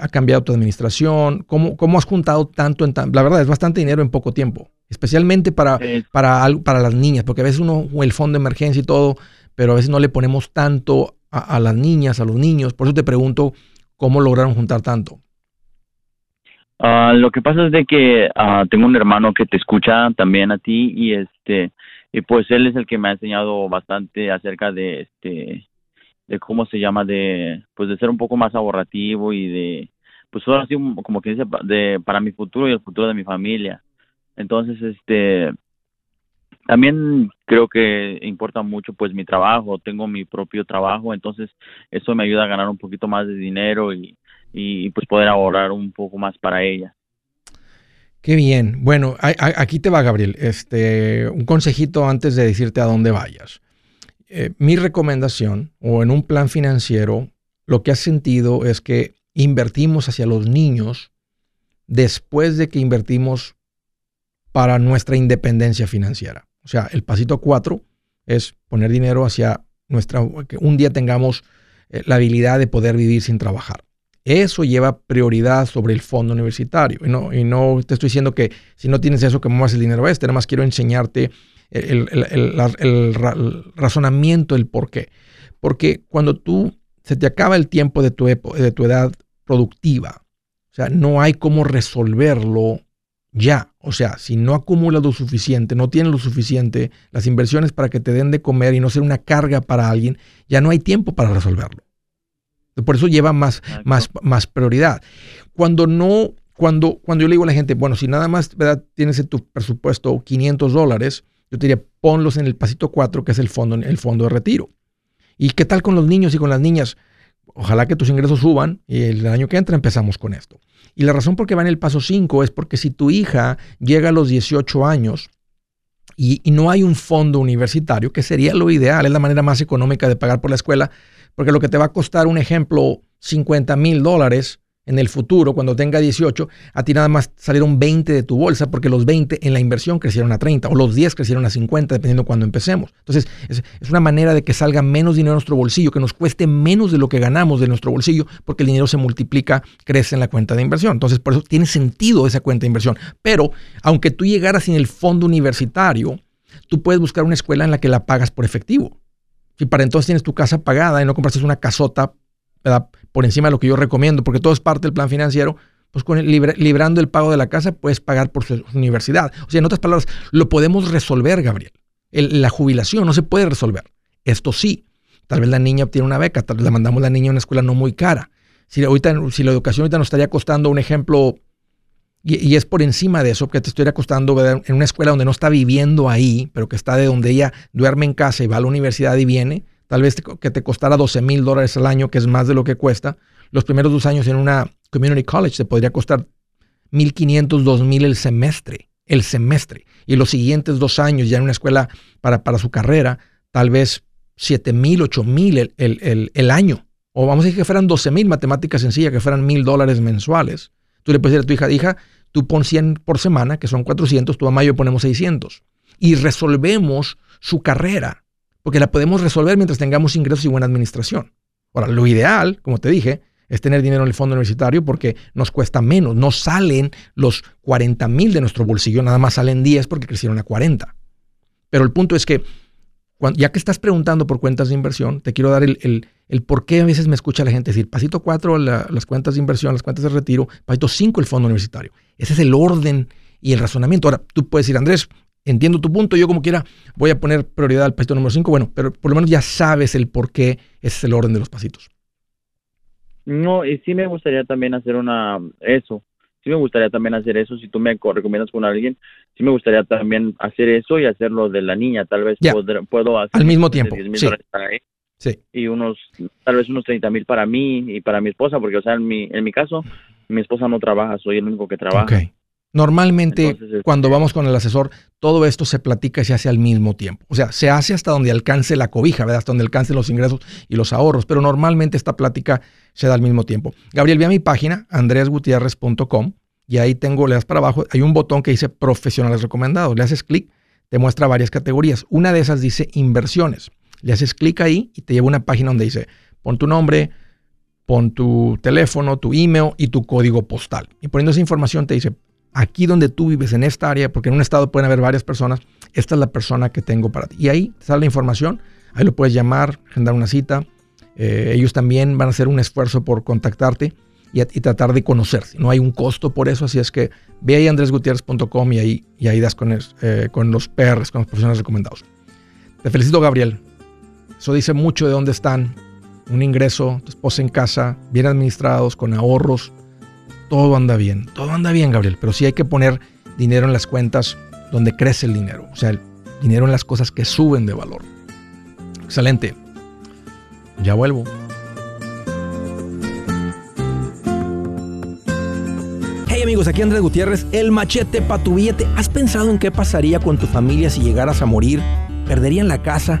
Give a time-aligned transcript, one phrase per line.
[0.00, 1.42] ¿Ha cambiado tu administración?
[1.46, 3.10] ¿Cómo, cómo has juntado tanto en tan...
[3.12, 4.70] La verdad, es bastante dinero en poco tiempo.
[4.88, 5.78] Especialmente para,
[6.12, 9.16] para, para las niñas, porque a veces uno, el fondo de emergencia y todo,
[9.56, 12.72] pero a veces no le ponemos tanto a, a las niñas, a los niños.
[12.74, 13.52] Por eso te pregunto,
[13.96, 15.20] ¿cómo lograron juntar tanto?
[16.80, 20.50] Ah, lo que pasa es de que ah, tengo un hermano que te escucha también
[20.52, 21.72] a ti y este
[22.12, 25.68] y pues él es el que me ha enseñado bastante acerca de este
[26.26, 29.90] de cómo se llama de pues de ser un poco más ahorrativo y de
[30.30, 33.24] pues ahora sí como que dice de para mi futuro y el futuro de mi
[33.24, 33.82] familia.
[34.36, 35.52] Entonces este
[36.66, 39.78] también creo que importa mucho pues mi trabajo.
[39.78, 41.50] Tengo mi propio trabajo entonces
[41.90, 44.16] eso me ayuda a ganar un poquito más de dinero y
[44.52, 46.94] y pues poder ahorrar un poco más para ella
[48.20, 48.84] Qué bien.
[48.84, 50.36] Bueno, aquí te va, Gabriel.
[50.38, 53.62] Este, un consejito antes de decirte a dónde vayas.
[54.28, 57.30] Eh, mi recomendación, o en un plan financiero,
[57.66, 61.12] lo que has sentido es que invertimos hacia los niños
[61.86, 63.56] después de que invertimos
[64.52, 66.46] para nuestra independencia financiera.
[66.62, 67.80] O sea, el pasito cuatro
[68.26, 71.42] es poner dinero hacia nuestra, que un día tengamos
[71.88, 73.82] eh, la habilidad de poder vivir sin trabajar.
[74.30, 77.00] Eso lleva prioridad sobre el fondo universitario.
[77.04, 80.10] Y no, te estoy diciendo que si no tienes eso, que muevas el dinero a
[80.12, 80.28] este.
[80.28, 81.32] Nada más quiero enseñarte
[81.72, 83.14] el,
[83.74, 85.08] razonamiento, el por qué.
[85.58, 89.12] Porque cuando tú se te acaba el tiempo de tu, de tu edad
[89.44, 92.82] productiva, o sea, no hay cómo resolverlo
[93.32, 93.74] ya.
[93.80, 97.98] O sea, si no acumulas lo suficiente, no tienes lo suficiente, las inversiones para que
[97.98, 101.16] te den de comer y no ser una carga para alguien, ya no hay tiempo
[101.16, 101.82] para resolverlo.
[102.82, 103.82] Por eso lleva más, Exacto.
[103.84, 105.02] más, más prioridad.
[105.54, 108.84] Cuando no, cuando, cuando yo le digo a la gente, bueno, si nada más ¿verdad?
[108.94, 113.32] tienes en tu presupuesto 500 dólares, yo te diría, ponlos en el pasito 4, que
[113.32, 114.70] es el fondo, el fondo de retiro.
[115.36, 116.96] ¿Y qué tal con los niños y con las niñas?
[117.46, 120.60] Ojalá que tus ingresos suban y el año que entra empezamos con esto.
[120.94, 123.58] Y la razón por qué va en el paso 5 es porque si tu hija
[123.78, 125.30] llega a los 18 años
[126.16, 129.60] y, y no hay un fondo universitario, que sería lo ideal, es la manera más
[129.60, 130.90] económica de pagar por la escuela,
[131.34, 135.54] porque lo que te va a costar, un ejemplo, 50 mil dólares en el futuro,
[135.54, 139.46] cuando tenga 18, a ti nada más salieron 20 de tu bolsa, porque los 20
[139.46, 142.44] en la inversión crecieron a 30, o los 10 crecieron a 50, dependiendo de cuando
[142.44, 142.92] empecemos.
[142.98, 146.12] Entonces, es, es una manera de que salga menos dinero de nuestro bolsillo, que nos
[146.12, 150.16] cueste menos de lo que ganamos de nuestro bolsillo, porque el dinero se multiplica, crece
[150.16, 150.92] en la cuenta de inversión.
[150.92, 152.98] Entonces, por eso tiene sentido esa cuenta de inversión.
[153.22, 156.18] Pero, aunque tú llegaras sin el fondo universitario,
[156.68, 158.99] tú puedes buscar una escuela en la que la pagas por efectivo.
[159.60, 162.14] Si para entonces tienes tu casa pagada y no compraste una casota
[163.12, 165.56] por encima de lo que yo recomiendo, porque todo es parte del plan financiero,
[165.90, 169.30] pues con el libre- librando el pago de la casa puedes pagar por su, universidad.
[169.46, 171.72] O sea, en otras palabras, lo podemos resolver, Gabriel.
[172.10, 173.84] El- la jubilación no se puede resolver.
[174.24, 174.86] Esto sí.
[175.26, 177.38] Tal vez la niña obtiene una beca, tal vez le mandamos la niña a una
[177.38, 178.30] escuela no muy cara.
[178.66, 181.34] Si, si la educación ahorita nos estaría costando un ejemplo,
[182.22, 184.62] y, es por encima de eso, que te estuviera costando ¿verdad?
[184.66, 188.04] en una escuela donde no está viviendo ahí, pero que está de donde ella duerme
[188.04, 191.22] en casa y va a la universidad y viene, tal vez que te costara 12
[191.22, 193.16] mil dólares al año, que es más de lo que cuesta.
[193.50, 196.26] Los primeros dos años en una community college te podría costar
[196.92, 199.86] 1.500, 2.000 el semestre, el semestre.
[200.06, 201.88] Y los siguientes dos años ya en una escuela
[202.20, 203.18] para, para su carrera,
[203.50, 204.02] tal vez
[204.38, 206.86] 7.000, 8.000 el, el, el, el año.
[207.12, 210.70] O vamos a decir que fueran 12.000, matemática sencilla, que fueran 1.000 dólares mensuales.
[211.02, 211.96] Tú le puedes decir a tu hija, hija,
[212.32, 215.62] tú pon 100 por semana, que son 400, tu mamá y yo ponemos 600.
[215.98, 218.24] Y resolvemos su carrera,
[218.62, 221.32] porque la podemos resolver mientras tengamos ingresos y buena administración.
[221.72, 225.50] Ahora, lo ideal, como te dije, es tener dinero en el fondo universitario porque nos
[225.50, 226.14] cuesta menos.
[226.14, 230.44] No salen los 40 mil de nuestro bolsillo, nada más salen 10 porque crecieron a
[230.44, 230.94] 40.
[231.68, 232.42] Pero el punto es que,
[233.34, 236.80] ya que estás preguntando por cuentas de inversión, te quiero dar el, el, por qué
[236.80, 240.02] a veces me escucha la gente decir, pasito 4 las cuentas de inversión, las cuentas
[240.04, 241.92] de retiro, pasito 5 el fondo universitario.
[242.18, 243.08] Ese es el orden
[243.40, 244.08] y el razonamiento.
[244.08, 245.08] Ahora, tú puedes decir, Andrés,
[245.44, 246.64] entiendo tu punto, yo como quiera
[246.96, 249.94] voy a poner prioridad al pasito número 5, bueno, pero por lo menos ya sabes
[249.94, 251.90] el por qué ese es el orden de los pasitos.
[253.26, 256.02] No, y sí me gustaría también hacer una, eso,
[256.42, 258.96] sí me gustaría también hacer eso, si tú me recomiendas con alguien,
[259.36, 262.38] sí me gustaría también hacer eso y hacerlo de la niña, tal vez
[262.88, 263.40] puedo hacer.
[263.40, 264.28] Al mismo tiempo, sí.
[265.18, 265.38] sí.
[265.52, 265.98] Y unos,
[266.44, 269.06] tal vez unos 30 mil para mí y para mi esposa, porque, o sea, en
[269.06, 269.84] mi, en mi caso,
[270.28, 272.04] mi esposa no trabaja, soy el único que trabaja.
[272.04, 272.32] Okay.
[272.72, 276.58] Normalmente, cuando este vamos con el asesor, todo esto se platica y se hace al
[276.58, 277.26] mismo tiempo.
[277.28, 279.38] O sea, se hace hasta donde alcance la cobija, ¿verdad?
[279.38, 282.60] Hasta donde alcance los ingresos y los ahorros, pero normalmente esta plática
[282.94, 283.74] se da al mismo tiempo.
[283.92, 286.32] Gabriel, ve a mi página, andreasgutierrez.com,
[286.70, 289.96] y ahí tengo, le das para abajo, hay un botón que dice profesionales recomendados.
[289.96, 290.48] Le haces clic,
[290.88, 292.06] te muestra varias categorías.
[292.10, 293.72] Una de esas dice inversiones.
[294.02, 296.06] Le haces clic ahí y te lleva a una página donde dice,
[296.42, 297.10] pon tu nombre,
[297.86, 300.88] pon tu teléfono, tu email y tu código postal.
[301.00, 302.12] Y poniendo esa información te dice,
[302.52, 305.60] aquí donde tú vives, en esta área, porque en un estado pueden haber varias personas,
[305.92, 307.36] esta es la persona que tengo para ti.
[307.38, 308.60] Y ahí sale la información,
[308.94, 310.66] ahí lo puedes llamar, agendar una cita.
[311.16, 313.94] Eh, ellos también van a hacer un esfuerzo por contactarte
[314.32, 315.58] y, tratar de conocerse.
[315.58, 317.10] No hay un costo por eso, así es que
[317.40, 321.26] ve ahí andresgutierrez.com y ahí, y ahí das con, eh, con los PRs, con los
[321.26, 322.04] profesionales recomendados.
[322.82, 323.60] Te felicito, Gabriel.
[324.38, 325.74] Eso dice mucho de dónde están.
[326.30, 329.72] Un ingreso, tu esposa en casa, bien administrados, con ahorros,
[330.50, 333.00] todo anda bien, todo anda bien, Gabriel, pero sí hay que poner
[333.38, 334.36] dinero en las cuentas
[334.72, 336.00] donde crece el dinero, o sea, el
[336.42, 338.02] dinero en las cosas que suben de valor.
[339.04, 339.54] Excelente.
[340.82, 341.24] Ya vuelvo.
[346.28, 348.86] Hey amigos, aquí Andrés Gutiérrez, el machete para tu billete.
[348.96, 351.80] ¿Has pensado en qué pasaría con tu familia si llegaras a morir?
[352.26, 353.20] ¿Perderían la casa?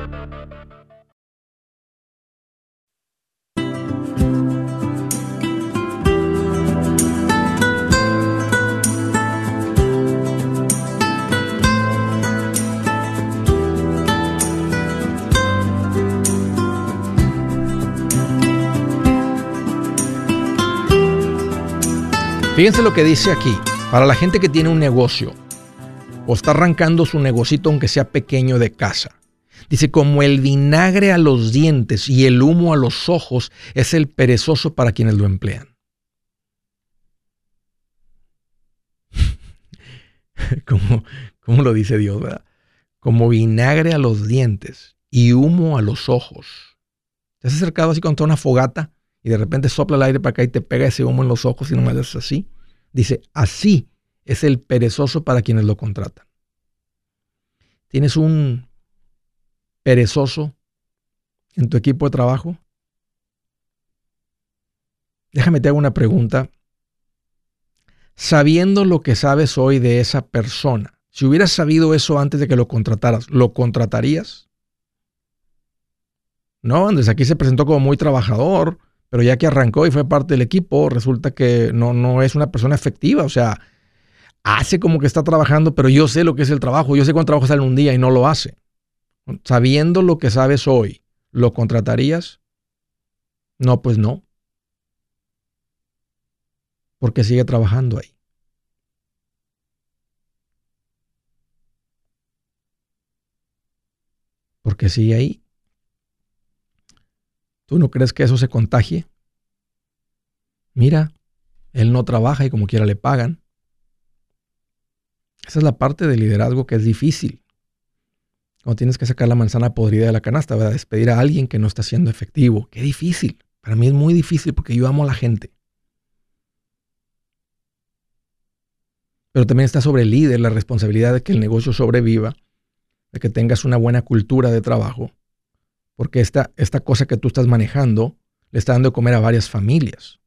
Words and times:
Fíjense 22.61 22.83
lo 22.83 22.93
que 22.93 23.03
dice 23.03 23.31
aquí. 23.31 23.57
Para 23.89 24.05
la 24.05 24.13
gente 24.13 24.39
que 24.39 24.47
tiene 24.47 24.69
un 24.69 24.77
negocio 24.77 25.33
o 26.27 26.35
está 26.35 26.51
arrancando 26.51 27.07
su 27.07 27.19
negocito 27.19 27.71
aunque 27.71 27.87
sea 27.87 28.11
pequeño 28.11 28.59
de 28.59 28.71
casa. 28.71 29.19
Dice, 29.67 29.89
como 29.89 30.21
el 30.21 30.41
vinagre 30.41 31.11
a 31.11 31.17
los 31.17 31.53
dientes 31.53 32.07
y 32.07 32.27
el 32.27 32.39
humo 32.39 32.71
a 32.71 32.77
los 32.77 33.09
ojos 33.09 33.51
es 33.73 33.95
el 33.95 34.09
perezoso 34.09 34.75
para 34.75 34.91
quienes 34.91 35.15
lo 35.15 35.25
emplean. 35.25 35.75
como, 40.67 41.03
como 41.39 41.63
lo 41.63 41.73
dice 41.73 41.97
Dios, 41.97 42.21
¿verdad? 42.21 42.45
Como 42.99 43.27
vinagre 43.27 43.91
a 43.91 43.97
los 43.97 44.27
dientes 44.27 44.97
y 45.09 45.33
humo 45.33 45.79
a 45.79 45.81
los 45.81 46.09
ojos. 46.09 46.77
¿Te 47.39 47.47
has 47.47 47.55
acercado 47.55 47.89
así 47.89 48.01
con 48.01 48.15
toda 48.15 48.25
una 48.25 48.37
fogata? 48.37 48.91
Y 49.23 49.29
de 49.29 49.37
repente 49.37 49.69
sopla 49.69 49.97
el 49.97 50.03
aire 50.03 50.19
para 50.19 50.31
acá 50.31 50.43
y 50.43 50.47
te 50.47 50.61
pega 50.61 50.87
ese 50.87 51.03
humo 51.03 51.21
en 51.21 51.29
los 51.29 51.45
ojos 51.45 51.71
y 51.71 51.75
no 51.75 51.81
me 51.81 51.91
haces 51.91 52.15
así. 52.15 52.47
Dice, 52.91 53.21
así 53.33 53.89
es 54.25 54.43
el 54.43 54.59
perezoso 54.59 55.23
para 55.23 55.41
quienes 55.41 55.65
lo 55.65 55.77
contratan. 55.77 56.25
¿Tienes 57.87 58.17
un 58.17 58.67
perezoso 59.83 60.55
en 61.55 61.69
tu 61.69 61.77
equipo 61.77 62.05
de 62.05 62.11
trabajo? 62.11 62.57
Déjame 65.33 65.59
te 65.59 65.69
hago 65.69 65.77
una 65.77 65.93
pregunta. 65.93 66.49
Sabiendo 68.15 68.85
lo 68.85 69.01
que 69.01 69.15
sabes 69.15 69.57
hoy 69.57 69.79
de 69.79 69.99
esa 69.99 70.27
persona, 70.27 70.99
si 71.09 71.25
hubieras 71.25 71.51
sabido 71.51 71.93
eso 71.93 72.19
antes 72.19 72.39
de 72.39 72.47
que 72.47 72.55
lo 72.55 72.67
contrataras, 72.67 73.29
¿lo 73.29 73.53
contratarías? 73.53 74.49
No, 76.61 76.87
Andrés, 76.87 77.09
aquí 77.09 77.25
se 77.25 77.35
presentó 77.35 77.65
como 77.65 77.79
muy 77.79 77.97
trabajador, 77.97 78.77
pero 79.11 79.23
ya 79.23 79.37
que 79.37 79.45
arrancó 79.45 79.85
y 79.85 79.91
fue 79.91 80.07
parte 80.07 80.35
del 80.35 80.41
equipo, 80.41 80.89
resulta 80.89 81.31
que 81.31 81.71
no, 81.73 81.91
no 81.93 82.21
es 82.23 82.33
una 82.33 82.49
persona 82.49 82.75
efectiva. 82.75 83.23
O 83.23 83.29
sea, 83.29 83.59
hace 84.43 84.79
como 84.79 84.99
que 84.99 85.07
está 85.07 85.23
trabajando, 85.23 85.75
pero 85.75 85.89
yo 85.89 86.07
sé 86.07 86.23
lo 86.23 86.35
que 86.35 86.43
es 86.43 86.49
el 86.49 86.61
trabajo. 86.61 86.95
Yo 86.95 87.05
sé 87.05 87.13
cuánto 87.13 87.27
trabajo 87.27 87.47
sale 87.47 87.61
un 87.61 87.75
día 87.75 87.93
y 87.93 87.97
no 87.97 88.09
lo 88.09 88.27
hace. 88.27 88.55
Sabiendo 89.43 90.01
lo 90.01 90.17
que 90.17 90.31
sabes 90.31 90.67
hoy, 90.67 91.03
¿lo 91.31 91.53
contratarías? 91.53 92.39
No, 93.59 93.81
pues 93.81 93.97
no. 93.97 94.23
Porque 96.99 97.25
sigue 97.25 97.43
trabajando 97.43 97.97
ahí. 97.99 98.15
Porque 104.63 104.89
sigue 104.89 105.13
ahí. 105.15 105.43
¿Tú 107.71 107.79
no 107.79 107.89
crees 107.89 108.11
que 108.11 108.23
eso 108.23 108.35
se 108.35 108.49
contagie? 108.49 109.07
Mira, 110.73 111.13
él 111.71 111.93
no 111.93 112.03
trabaja 112.03 112.43
y 112.43 112.49
como 112.49 112.67
quiera 112.67 112.85
le 112.85 112.97
pagan. 112.97 113.41
Esa 115.47 115.59
es 115.59 115.63
la 115.63 115.77
parte 115.77 116.05
del 116.05 116.19
liderazgo 116.19 116.67
que 116.67 116.75
es 116.75 116.83
difícil. 116.83 117.45
Cuando 118.61 118.75
tienes 118.75 118.97
que 118.97 119.05
sacar 119.05 119.29
la 119.29 119.35
manzana 119.35 119.73
podrida 119.73 120.05
de 120.05 120.11
la 120.11 120.19
canasta, 120.19 120.57
¿verdad? 120.57 120.73
Despedir 120.73 121.11
a 121.11 121.19
alguien 121.21 121.47
que 121.47 121.59
no 121.59 121.67
está 121.67 121.81
siendo 121.81 122.09
efectivo. 122.11 122.67
Qué 122.69 122.81
difícil. 122.81 123.41
Para 123.61 123.77
mí 123.77 123.87
es 123.87 123.93
muy 123.93 124.13
difícil 124.13 124.53
porque 124.53 124.75
yo 124.75 124.85
amo 124.85 125.03
a 125.03 125.07
la 125.07 125.13
gente. 125.13 125.53
Pero 129.31 129.47
también 129.47 129.63
está 129.63 129.79
sobre 129.79 130.01
el 130.01 130.09
líder 130.09 130.41
la 130.41 130.49
responsabilidad 130.49 131.13
de 131.13 131.23
que 131.23 131.31
el 131.31 131.39
negocio 131.39 131.71
sobreviva, 131.71 132.35
de 133.13 133.21
que 133.21 133.29
tengas 133.29 133.63
una 133.63 133.77
buena 133.77 134.01
cultura 134.01 134.51
de 134.51 134.59
trabajo, 134.59 135.13
porque 135.95 136.19
esta, 136.21 136.51
esta 136.57 136.79
cosa 136.79 137.05
que 137.05 137.17
tú 137.17 137.27
estás 137.27 137.47
manejando 137.47 138.15
le 138.51 138.59
está 138.59 138.73
dando 138.73 138.89
de 138.89 138.93
comer 138.93 139.13
a 139.13 139.19
varias 139.19 139.49
familias. 139.49 140.19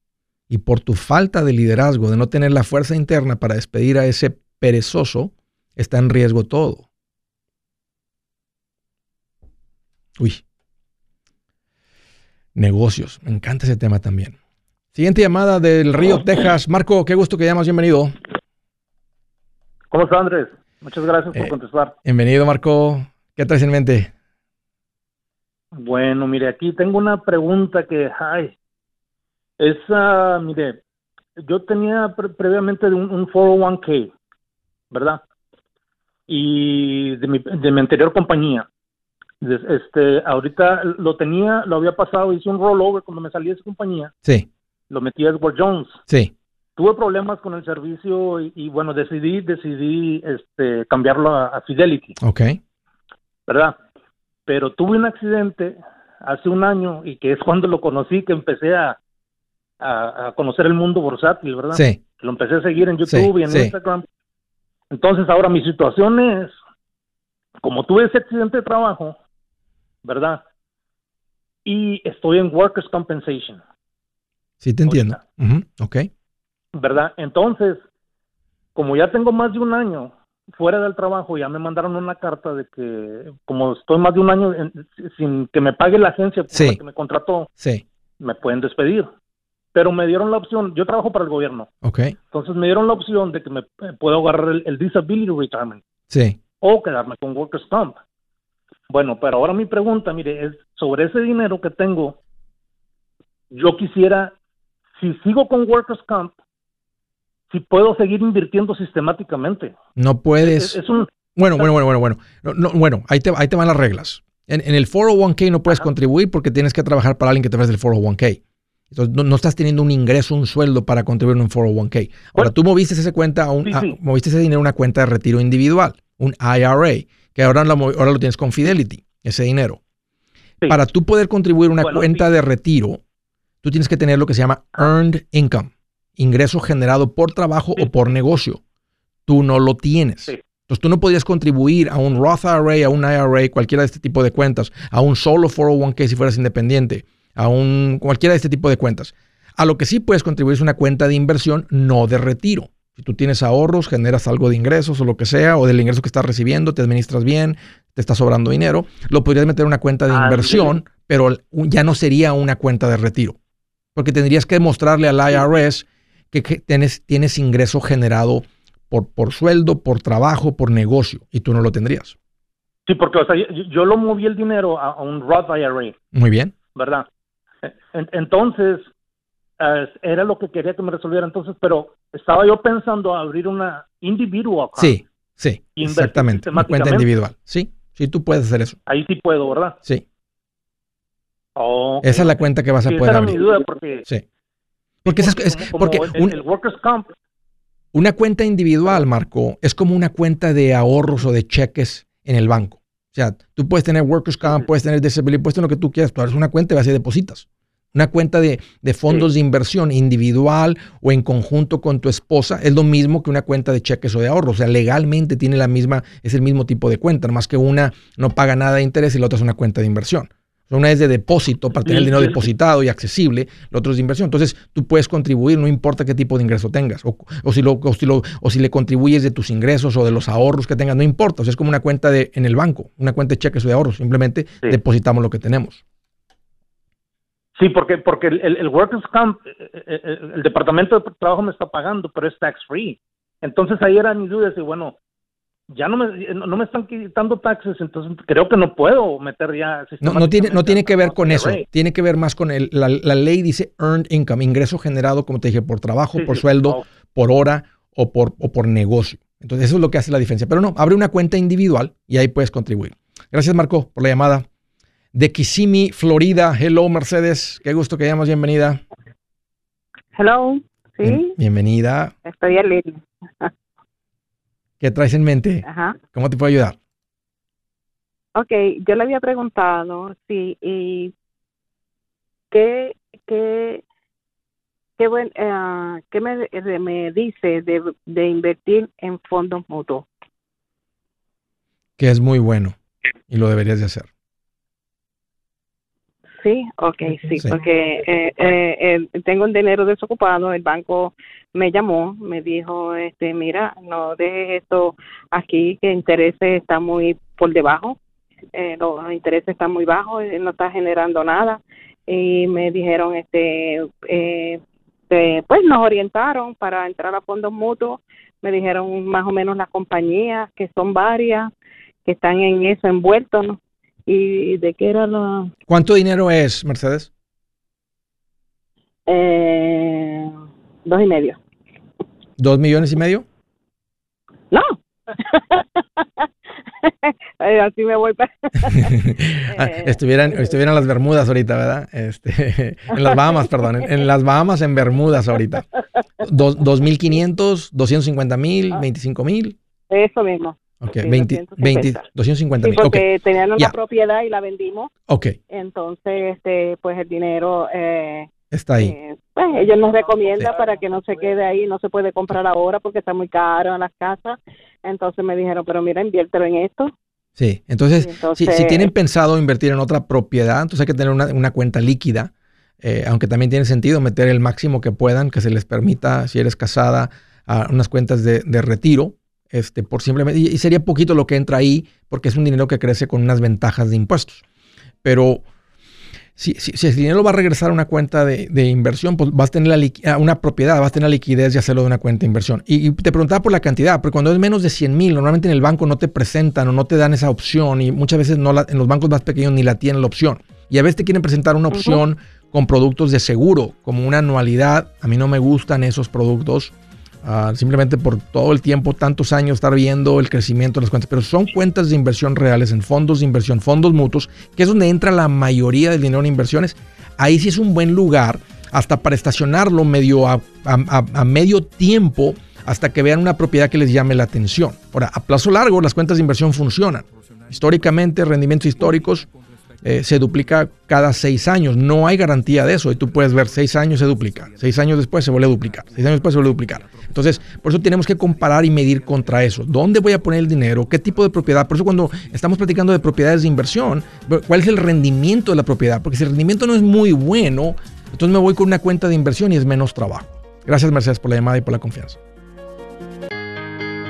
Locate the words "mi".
37.27-37.39, 37.72-37.81, 65.49-65.62, 99.53-99.64, 193.22-193.28, 244.14-244.26